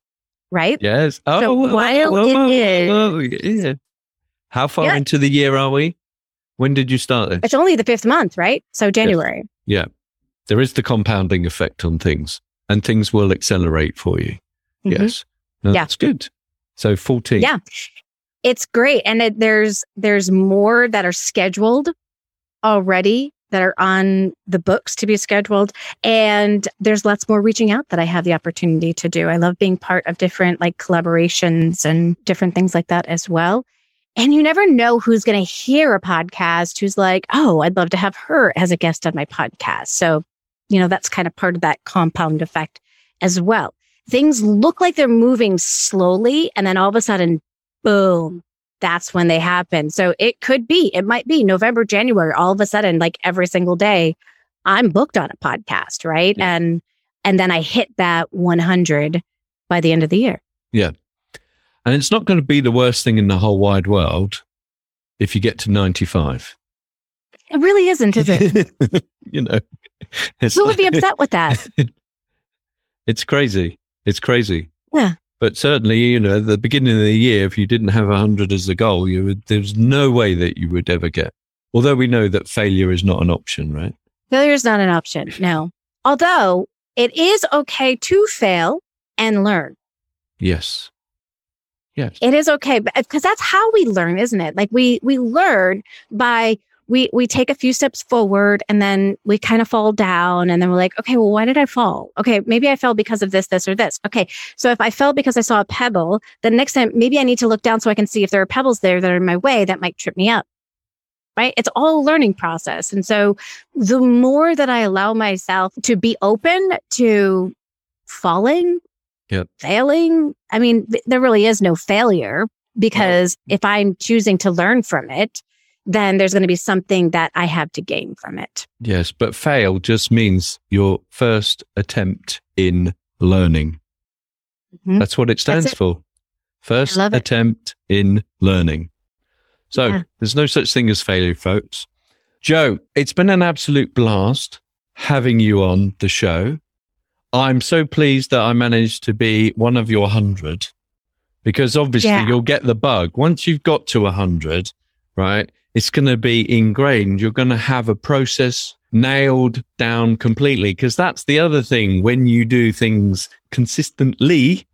right? 0.51 0.79
Yes. 0.81 1.21
Oh, 1.27 1.41
so 1.41 1.55
while 1.55 2.13
well, 2.13 2.49
it 2.49 2.53
is. 2.53 2.89
Well, 2.91 3.23
yeah. 3.23 3.75
How 4.51 4.67
far 4.67 4.87
yeah. 4.87 4.97
into 4.97 5.19
the 5.19 5.29
year 5.29 5.57
are 5.57 5.71
we? 5.71 5.97
When 6.57 6.75
did 6.75 6.91
you 6.91 6.99
start 6.99 7.31
this? 7.31 7.41
It's 7.43 7.55
only 7.55 7.77
the 7.77 7.85
fifth 7.85 8.07
month, 8.07 8.37
right? 8.37 8.65
So 8.73 8.91
January. 8.91 9.45
Yes. 9.67 9.87
Yeah. 9.87 9.93
There 10.49 10.61
is 10.61 10.73
the 10.73 10.83
compounding 10.83 11.47
effect 11.47 11.85
on 11.85 11.99
things 11.99 12.41
and 12.69 12.83
things 12.83 13.13
will 13.13 13.31
accelerate 13.33 13.99
for 13.99 14.21
you. 14.21 14.39
Mm-hmm. 14.85 15.03
Yes. 15.03 15.25
No, 15.63 15.73
yeah. 15.73 15.83
That's 15.83 15.97
good. 15.97 16.29
So 16.77 16.97
14. 16.97 17.41
Yeah. 17.41 17.59
It's 18.43 18.67
great. 18.67 19.03
And 19.05 19.21
it, 19.21 19.39
there's, 19.39 19.85
there's 19.97 20.31
more 20.31 20.89
that 20.89 21.05
are 21.05 21.13
scheduled 21.13 21.91
already 22.65 23.33
that 23.51 23.63
are 23.63 23.75
on 23.79 24.33
the 24.47 24.59
books 24.59 24.95
to 24.97 25.07
be 25.07 25.17
scheduled. 25.17 25.73
And 26.03 26.69
there's 26.81 27.05
lots 27.05 27.29
more 27.29 27.41
reaching 27.41 27.71
out 27.71 27.89
that 27.89 27.99
I 27.99 28.05
have 28.05 28.25
the 28.25 28.35
opportunity 28.35 28.93
to 28.95 29.09
do. 29.09 29.29
I 29.29 29.37
love 29.37 29.59
being 29.59 29.77
part 29.77 30.07
of 30.07 30.19
different 30.19 30.61
like 30.61 30.77
collaborations 30.79 31.85
and 31.85 32.23
different 32.25 32.55
things 32.55 32.75
like 32.75 32.89
that 32.89 33.07
as 33.07 33.29
well. 33.29 33.65
And 34.17 34.35
you 34.35 34.43
never 34.43 34.69
know 34.69 34.99
who's 34.99 35.23
going 35.23 35.39
to 35.39 35.51
hear 35.51 35.95
a 35.95 36.01
podcast 36.01 36.79
who's 36.81 36.99
like, 36.99 37.27
oh, 37.33 37.61
I'd 37.61 37.77
love 37.77 37.91
to 37.91 37.97
have 37.97 38.17
her 38.17 38.53
as 38.57 38.73
a 38.73 38.77
guest 38.77 39.07
on 39.07 39.15
my 39.15 39.25
podcast. 39.27 39.89
So, 39.89 40.25
you 40.69 40.81
know, 40.81 40.89
that's 40.89 41.09
kind 41.09 41.29
of 41.29 41.37
part 41.37 41.55
of 41.55 41.61
that 41.61 41.79
compound 41.85 42.43
effect 42.43 42.81
as 43.21 43.41
well. 43.41 43.75
Things 44.11 44.43
look 44.43 44.81
like 44.81 44.97
they're 44.97 45.07
moving 45.07 45.57
slowly. 45.59 46.51
And 46.57 46.67
then 46.67 46.77
all 46.77 46.89
of 46.89 46.97
a 46.97 47.01
sudden, 47.01 47.41
boom, 47.85 48.43
that's 48.81 49.13
when 49.13 49.29
they 49.29 49.39
happen. 49.39 49.91
So 49.91 50.15
it 50.19 50.41
could 50.41 50.67
be, 50.67 50.91
it 50.95 51.05
might 51.05 51.27
be 51.27 51.45
November, 51.45 51.85
January, 51.85 52.33
all 52.33 52.53
of 52.53 52.61
a 52.61 52.67
sudden, 52.67 52.99
like 52.99 53.19
every 53.25 53.47
single 53.47 53.77
day, 53.77 54.17
I'm 54.65 54.91
booked 54.91 55.17
on 55.17 55.31
a 55.31 55.37
podcast, 55.45 56.05
right? 56.05 56.37
Yeah. 56.37 56.57
And 56.57 56.83
and 57.25 57.39
then 57.39 57.51
I 57.51 57.61
hit 57.61 57.95
that 57.97 58.33
100 58.33 59.23
by 59.69 59.81
the 59.81 59.93
end 59.93 60.03
of 60.03 60.11
the 60.11 60.19
year. 60.19 60.41
Yeah. 60.73 60.93
And 61.85 61.95
it's 61.95 62.11
not 62.11 62.25
going 62.25 62.39
to 62.39 62.45
be 62.45 62.61
the 62.61 62.71
worst 62.71 63.05
thing 63.05 63.19
in 63.19 63.29
the 63.29 63.39
whole 63.39 63.59
wide 63.59 63.87
world 63.87 64.45
if 65.19 65.35
you 65.35 65.41
get 65.41 65.59
to 65.61 65.71
95. 65.71 66.57
It 67.51 67.61
really 67.61 67.89
isn't, 67.89 68.17
is 68.17 68.29
it? 68.29 68.71
you 69.31 69.43
know, 69.43 69.59
who 70.41 70.67
would 70.67 70.77
be 70.77 70.87
upset 70.87 71.19
with 71.19 71.31
that? 71.31 71.67
it's 73.07 73.25
crazy. 73.25 73.79
It's 74.05 74.21
crazy. 74.21 74.71
Yeah. 74.93 75.15
But 75.41 75.57
certainly, 75.57 75.99
you 75.99 76.19
know, 76.19 76.39
at 76.39 76.47
the 76.47 76.59
beginning 76.59 76.97
of 76.97 77.03
the 77.03 77.17
year, 77.17 77.47
if 77.47 77.57
you 77.57 77.67
didn't 77.67 77.89
have 77.89 78.09
100 78.09 78.53
as 78.53 78.69
a 78.69 78.75
goal, 78.75 79.09
you 79.09 79.25
would, 79.25 79.43
there's 79.47 79.77
no 79.77 80.11
way 80.11 80.35
that 80.35 80.59
you 80.59 80.69
would 80.71 80.91
ever 80.91 81.09
get. 81.09 81.33
Although 81.73 81.95
we 81.95 82.07
know 82.07 82.29
that 82.29 82.49
failure 82.49 82.91
is 82.91 83.05
not 83.05 83.23
an 83.23 83.31
option, 83.31 83.73
right? 83.73 83.95
Failure 84.31 84.53
is 84.53 84.65
not 84.65 84.81
an 84.81 84.89
option, 84.89 85.33
no. 85.39 85.71
Although 86.05 86.67
it 86.97 87.17
is 87.17 87.47
okay 87.53 87.95
to 87.95 88.27
fail 88.27 88.81
and 89.17 89.45
learn. 89.45 89.77
Yes. 90.41 90.91
Yes. 91.95 92.17
It 92.23 92.35
is 92.35 92.49
okay 92.49 92.79
because 92.79 93.23
that's 93.23 93.41
how 93.41 93.71
we 93.73 93.85
learn, 93.85 94.19
isn't 94.19 94.41
it? 94.41 94.57
Like 94.57 94.69
we 94.71 95.01
we 95.03 95.19
learn 95.19 95.83
by 96.11 96.59
we 96.89 97.09
we 97.13 97.27
take 97.27 97.51
a 97.51 97.55
few 97.55 97.73
steps 97.73 98.03
forward 98.03 98.63
and 98.69 98.83
then 98.83 99.17
we 99.25 99.39
kind 99.39 99.63
of 99.63 99.69
fall 99.69 99.93
down 99.93 100.51
and 100.51 100.61
then 100.61 100.71
we're 100.71 100.77
like 100.77 100.99
okay 100.99 101.17
well 101.17 101.31
why 101.31 101.45
did 101.45 101.57
i 101.57 101.67
fall? 101.67 102.11
Okay 102.19 102.41
maybe 102.47 102.69
i 102.69 102.77
fell 102.77 102.95
because 102.95 103.23
of 103.23 103.31
this 103.31 103.49
this 103.49 103.69
or 103.69 103.75
this. 103.75 104.01
Okay 104.07 104.27
so 104.57 104.71
if 104.71 104.81
i 104.81 104.91
fell 104.91 105.13
because 105.13 105.37
i 105.37 105.41
saw 105.41 105.61
a 105.61 105.65
pebble 105.65 106.21
then 106.43 106.57
next 106.57 106.73
time 106.73 106.91
maybe 106.95 107.19
i 107.19 107.23
need 107.23 107.39
to 107.39 107.49
look 107.49 107.63
down 107.63 107.81
so 107.81 107.91
i 107.91 107.95
can 107.95 108.07
see 108.07 108.23
if 108.23 108.31
there 108.31 108.43
are 108.43 108.47
pebbles 108.47 108.81
there 108.81 109.01
that 109.01 109.11
are 109.11 109.17
in 109.17 109.25
my 109.25 109.37
way 109.37 109.65
that 109.65 109.81
might 109.81 109.97
trip 109.97 110.17
me 110.17 110.29
up. 110.29 110.47
Right? 111.37 111.55
It's 111.57 111.69
all 111.77 112.01
a 112.01 112.03
learning 112.03 112.35
process. 112.35 112.93
And 112.93 113.07
so 113.07 113.37
the 113.75 114.01
more 114.01 114.57
that 114.57 114.69
i 114.69 114.81
allow 114.81 115.15
myself 115.15 115.73
to 115.83 115.97
be 115.97 116.17
open 116.23 116.71
to 116.91 117.55
falling 118.07 118.81
yep. 119.31 119.49
failing 119.59 120.35
i 120.51 120.59
mean 120.59 120.87
th- 120.87 121.03
there 121.07 121.21
really 121.21 121.47
is 121.47 121.61
no 121.61 121.75
failure 121.75 122.47
because 122.79 123.37
if 123.49 123.65
i'm 123.65 123.95
choosing 123.97 124.39
to 124.39 124.51
learn 124.51 124.83
from 124.83 125.11
it 125.11 125.43
then 125.89 126.19
there's 126.19 126.35
going 126.35 126.43
to 126.43 126.49
be 126.49 126.55
something 126.55 127.11
that 127.11 127.33
I 127.35 127.47
have 127.47 127.73
to 127.73 127.83
gain 127.83 128.15
from 128.21 128.39
it. 128.39 128.67
Yes, 128.81 129.11
but 129.11 129.35
fail 129.35 129.79
just 129.79 130.11
means 130.11 130.61
your 130.69 131.01
first 131.09 131.65
attempt 131.77 132.43
in 132.57 132.95
learning. 133.21 133.81
Mm-hmm. 134.75 134.99
That's 134.99 135.17
what 135.17 135.31
it 135.31 135.41
stands 135.41 135.73
it. 135.73 135.77
for. 135.77 136.03
First 136.61 136.99
attempt 136.99 137.75
in 137.89 138.23
learning. 138.41 138.91
So 139.71 139.87
yeah. 139.87 140.03
there's 140.21 140.37
no 140.37 140.45
such 140.45 140.73
thing 140.73 140.91
as 140.91 141.01
failure, 141.01 141.35
folks. 141.35 141.87
Joe, 142.43 142.79
it's 142.95 143.15
been 143.15 143.31
an 143.31 143.43
absolute 143.43 143.95
blast 143.95 144.61
having 144.95 145.41
you 145.41 145.63
on 145.63 145.95
the 146.01 146.09
show. 146.09 146.59
I'm 147.33 147.63
so 147.63 147.87
pleased 147.87 148.31
that 148.31 148.41
I 148.41 148.53
managed 148.53 149.05
to 149.05 149.15
be 149.15 149.53
one 149.57 149.79
of 149.79 149.91
your 149.91 150.09
hundred 150.09 150.69
because 151.45 151.79
obviously 151.79 152.11
yeah. 152.11 152.27
you'll 152.27 152.43
get 152.43 152.65
the 152.65 152.75
bug 152.75 153.17
once 153.17 153.47
you've 153.47 153.63
got 153.63 153.87
to 153.89 154.07
a 154.07 154.11
hundred, 154.11 154.73
right? 155.17 155.51
It's 155.79 155.91
going 155.91 156.07
to 156.07 156.17
be 156.17 156.41
ingrained. 156.53 157.21
You're 157.21 157.31
going 157.31 157.51
to 157.51 157.57
have 157.57 157.89
a 157.89 157.95
process 157.95 158.75
nailed 158.91 159.63
down 159.77 160.17
completely. 160.17 160.73
Because 160.73 160.97
that's 160.97 161.23
the 161.23 161.39
other 161.39 161.63
thing. 161.63 162.03
When 162.03 162.27
you 162.27 162.45
do 162.45 162.73
things 162.73 163.29
consistently, 163.53 164.67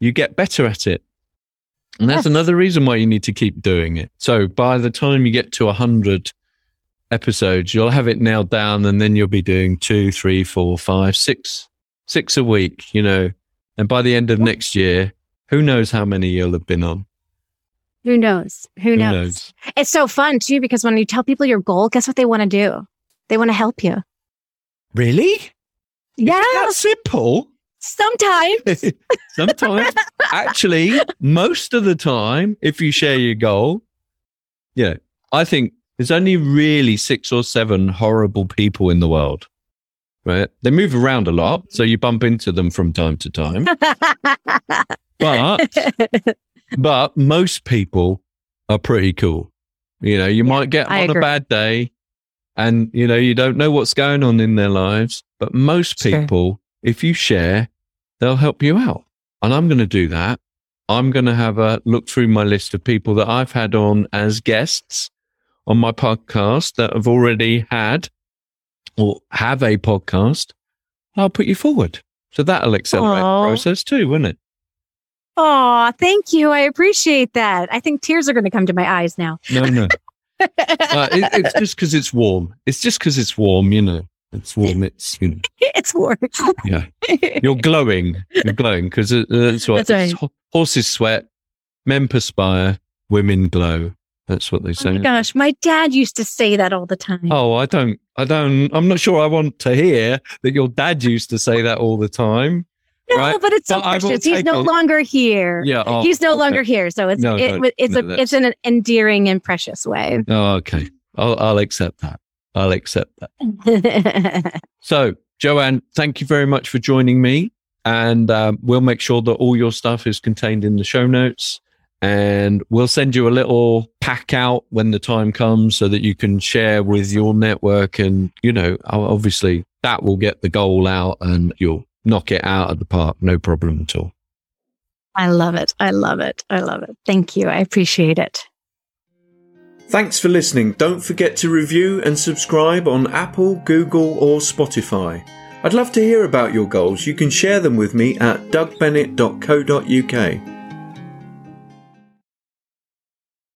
you 0.00 0.10
get 0.10 0.34
better 0.34 0.66
at 0.66 0.88
it. 0.88 1.04
And 2.00 2.10
that's 2.10 2.24
yes. 2.24 2.26
another 2.26 2.56
reason 2.56 2.84
why 2.84 2.96
you 2.96 3.06
need 3.06 3.22
to 3.22 3.32
keep 3.32 3.62
doing 3.62 3.98
it. 3.98 4.10
So 4.18 4.48
by 4.48 4.78
the 4.78 4.90
time 4.90 5.26
you 5.26 5.30
get 5.30 5.52
to 5.52 5.68
a 5.68 5.72
hundred 5.72 6.32
episodes, 7.12 7.72
you'll 7.72 7.90
have 7.90 8.08
it 8.08 8.20
nailed 8.20 8.50
down 8.50 8.84
and 8.84 9.00
then 9.00 9.14
you'll 9.14 9.28
be 9.28 9.42
doing 9.42 9.76
two, 9.76 10.10
three, 10.10 10.42
four, 10.42 10.76
five, 10.76 11.14
six, 11.14 11.68
six 12.08 12.36
a 12.36 12.42
week, 12.42 12.92
you 12.92 13.02
know, 13.02 13.30
and 13.78 13.88
by 13.88 14.02
the 14.02 14.16
end 14.16 14.28
of 14.32 14.40
next 14.40 14.74
year, 14.74 15.12
who 15.50 15.62
knows 15.62 15.92
how 15.92 16.04
many 16.04 16.30
you'll 16.30 16.54
have 16.54 16.66
been 16.66 16.82
on. 16.82 17.06
Who 18.04 18.18
knows? 18.18 18.66
Who 18.82 18.96
knows? 18.96 19.12
Who 19.12 19.22
knows? 19.22 19.54
It's 19.76 19.90
so 19.90 20.06
fun 20.06 20.38
too 20.38 20.60
because 20.60 20.82
when 20.84 20.96
you 20.96 21.04
tell 21.04 21.22
people 21.22 21.46
your 21.46 21.60
goal, 21.60 21.88
guess 21.88 22.06
what 22.06 22.16
they 22.16 22.24
want 22.24 22.42
to 22.42 22.48
do? 22.48 22.86
They 23.28 23.36
want 23.36 23.48
to 23.48 23.54
help 23.54 23.84
you. 23.84 23.96
Really? 24.94 25.38
Yeah. 26.16 26.42
That's 26.54 26.76
simple. 26.76 27.48
Sometimes. 27.78 28.84
Sometimes. 29.34 29.94
Actually, 30.32 31.00
most 31.20 31.74
of 31.74 31.84
the 31.84 31.94
time, 31.94 32.56
if 32.60 32.80
you 32.80 32.92
share 32.92 33.18
your 33.18 33.34
goal, 33.34 33.82
yeah, 34.74 34.94
I 35.32 35.44
think 35.44 35.72
there's 35.98 36.10
only 36.10 36.36
really 36.36 36.96
six 36.96 37.32
or 37.32 37.42
seven 37.42 37.88
horrible 37.88 38.46
people 38.46 38.90
in 38.90 39.00
the 39.00 39.08
world. 39.08 39.48
Right? 40.24 40.48
They 40.62 40.70
move 40.70 40.94
around 40.94 41.26
a 41.26 41.32
lot, 41.32 41.72
so 41.72 41.82
you 41.82 41.98
bump 41.98 42.22
into 42.22 42.52
them 42.52 42.70
from 42.70 42.92
time 42.92 43.16
to 43.18 43.30
time. 43.30 43.64
but 45.18 45.68
but 46.78 47.16
most 47.16 47.64
people 47.64 48.22
are 48.68 48.78
pretty 48.78 49.12
cool. 49.12 49.50
You 50.00 50.18
know, 50.18 50.26
you 50.26 50.44
yeah, 50.44 50.48
might 50.48 50.70
get 50.70 50.88
on 50.88 51.10
a 51.10 51.20
bad 51.20 51.48
day 51.48 51.92
and, 52.56 52.90
you 52.92 53.06
know, 53.06 53.16
you 53.16 53.34
don't 53.34 53.56
know 53.56 53.70
what's 53.70 53.94
going 53.94 54.22
on 54.22 54.40
in 54.40 54.56
their 54.56 54.68
lives, 54.68 55.22
but 55.38 55.54
most 55.54 56.02
people, 56.02 56.60
if 56.82 57.04
you 57.04 57.14
share, 57.14 57.68
they'll 58.20 58.36
help 58.36 58.62
you 58.62 58.78
out. 58.78 59.04
And 59.42 59.54
I'm 59.54 59.68
going 59.68 59.78
to 59.78 59.86
do 59.86 60.08
that. 60.08 60.40
I'm 60.88 61.10
going 61.10 61.24
to 61.24 61.34
have 61.34 61.58
a 61.58 61.80
look 61.84 62.08
through 62.08 62.28
my 62.28 62.44
list 62.44 62.74
of 62.74 62.84
people 62.84 63.14
that 63.14 63.28
I've 63.28 63.52
had 63.52 63.74
on 63.74 64.06
as 64.12 64.40
guests 64.40 65.10
on 65.66 65.78
my 65.78 65.92
podcast 65.92 66.74
that 66.74 66.92
have 66.92 67.06
already 67.06 67.66
had 67.70 68.08
or 68.98 69.20
have 69.30 69.62
a 69.62 69.78
podcast. 69.78 70.52
I'll 71.16 71.30
put 71.30 71.46
you 71.46 71.54
forward. 71.54 72.00
So 72.32 72.42
that'll 72.42 72.74
accelerate 72.74 73.22
Aww. 73.22 73.44
the 73.44 73.48
process 73.48 73.84
too, 73.84 74.08
won't 74.08 74.26
it? 74.26 74.38
Oh, 75.36 75.92
thank 75.98 76.32
you. 76.32 76.50
I 76.50 76.60
appreciate 76.60 77.32
that. 77.34 77.68
I 77.72 77.80
think 77.80 78.02
tears 78.02 78.28
are 78.28 78.32
going 78.32 78.44
to 78.44 78.50
come 78.50 78.66
to 78.66 78.72
my 78.72 78.88
eyes 78.90 79.16
now. 79.16 79.38
No, 79.52 79.64
no. 79.64 79.84
uh, 80.40 80.46
it, 81.12 81.30
it's 81.32 81.54
just 81.58 81.76
because 81.76 81.94
it's 81.94 82.12
warm. 82.12 82.54
It's 82.66 82.80
just 82.80 82.98
because 82.98 83.16
it's 83.18 83.36
warm, 83.38 83.72
you 83.72 83.82
know. 83.82 84.02
It's 84.32 84.56
warm. 84.56 84.82
It's 84.82 85.18
you 85.20 85.28
know, 85.28 85.38
it's 85.60 85.94
warm. 85.94 86.16
yeah. 86.64 86.86
You're 87.42 87.56
glowing. 87.56 88.16
You're 88.30 88.54
glowing 88.54 88.84
because 88.84 89.12
uh, 89.12 89.24
that's 89.28 89.68
what 89.68 89.86
That's 89.86 90.14
right. 90.14 90.30
horses 90.52 90.86
sweat, 90.86 91.26
men 91.86 92.08
perspire, 92.08 92.78
women 93.10 93.48
glow. 93.48 93.92
That's 94.28 94.50
what 94.52 94.62
they 94.62 94.70
Oh 94.70 94.72
say. 94.72 94.92
my 94.92 94.98
gosh, 95.00 95.34
my 95.34 95.50
dad 95.62 95.92
used 95.92 96.16
to 96.16 96.24
say 96.24 96.56
that 96.56 96.72
all 96.72 96.86
the 96.86 96.96
time. 96.96 97.28
Oh, 97.30 97.54
I 97.54 97.66
don't, 97.66 98.00
I 98.16 98.24
don't, 98.24 98.70
I'm 98.72 98.88
not 98.88 99.00
sure 99.00 99.20
I 99.22 99.26
want 99.26 99.58
to 99.60 99.74
hear 99.74 100.20
that 100.42 100.54
your 100.54 100.68
dad 100.68 101.02
used 101.04 101.28
to 101.30 101.38
say 101.38 101.60
that 101.62 101.78
all 101.78 101.96
the 101.98 102.08
time. 102.08 102.64
No, 103.10 103.16
right. 103.16 103.40
but 103.40 103.52
it's 103.52 103.68
so 103.68 103.80
But 103.80 104.00
precious. 104.00 104.24
He's 104.24 104.44
no 104.44 104.60
a- 104.60 104.62
longer 104.62 105.00
here. 105.00 105.62
Yeah. 105.64 105.82
Oh, 105.86 106.02
He's 106.02 106.20
no 106.20 106.32
okay. 106.32 106.38
longer 106.40 106.62
here, 106.62 106.90
so 106.90 107.08
it's 107.08 107.20
No, 107.22 107.36
it, 107.36 107.74
it's 107.78 107.94
no, 107.94 108.00
a, 108.00 108.18
it's 108.18 108.32
in 108.32 108.44
an 108.44 108.54
endearing 108.64 109.28
and 109.28 109.42
precious 109.42 109.86
way. 109.86 110.22
Oh, 110.28 110.54
okay. 110.56 110.88
I'll, 111.16 111.38
I'll 111.38 111.58
accept 111.58 112.00
that. 112.00 112.20
I'll 112.54 112.72
accept 112.72 113.12
that. 113.20 114.60
So, 114.80 115.14
Joanne, 115.38 115.80
thank 115.94 116.20
you 116.20 116.26
very 116.26 116.46
much 116.46 116.68
for 116.68 116.78
joining 116.78 117.22
me. 117.22 117.52
And 117.84 118.30
um, 118.30 118.58
we'll 118.62 118.80
make 118.80 119.00
sure 119.00 119.22
that 119.22 119.32
all 119.34 119.56
your 119.56 119.72
stuff 119.72 120.06
is 120.06 120.20
contained 120.20 120.64
in 120.64 120.76
the 120.76 120.84
show 120.84 121.06
notes. 121.06 121.60
And 122.00 122.62
we'll 122.68 122.88
send 122.88 123.14
you 123.14 123.28
a 123.28 123.30
little 123.30 123.88
pack 124.00 124.34
out 124.34 124.64
when 124.70 124.90
the 124.90 124.98
time 124.98 125.30
comes 125.32 125.76
so 125.76 125.86
that 125.88 126.02
you 126.02 126.16
can 126.16 126.40
share 126.40 126.82
with 126.82 127.12
your 127.12 127.32
network. 127.32 128.00
And, 128.00 128.32
you 128.42 128.52
know, 128.52 128.76
obviously 128.84 129.64
that 129.84 130.02
will 130.02 130.16
get 130.16 130.42
the 130.42 130.48
goal 130.48 130.88
out 130.88 131.18
and 131.20 131.52
you'll 131.58 131.84
knock 132.04 132.30
it 132.30 132.44
out 132.44 132.70
of 132.70 132.78
the 132.78 132.84
park. 132.84 133.16
No 133.20 133.38
problem 133.38 133.80
at 133.82 133.96
all. 133.96 134.12
I 135.14 135.28
love 135.28 135.54
it. 135.54 135.74
I 135.78 135.90
love 135.90 136.20
it. 136.20 136.42
I 136.48 136.60
love 136.60 136.82
it. 136.82 136.96
Thank 137.04 137.36
you. 137.36 137.48
I 137.48 137.58
appreciate 137.58 138.18
it. 138.18 138.44
Thanks 139.88 140.18
for 140.18 140.30
listening. 140.30 140.72
Don't 140.72 141.00
forget 141.00 141.36
to 141.38 141.50
review 141.50 142.00
and 142.02 142.18
subscribe 142.18 142.88
on 142.88 143.12
Apple, 143.12 143.56
Google, 143.56 144.16
or 144.18 144.38
Spotify. 144.38 145.22
I'd 145.62 145.74
love 145.74 145.92
to 145.92 146.00
hear 146.00 146.24
about 146.24 146.54
your 146.54 146.66
goals. 146.66 147.06
You 147.06 147.14
can 147.14 147.30
share 147.30 147.60
them 147.60 147.76
with 147.76 147.94
me 147.94 148.18
at 148.18 148.50
dougbennett.co.uk. 148.50 150.51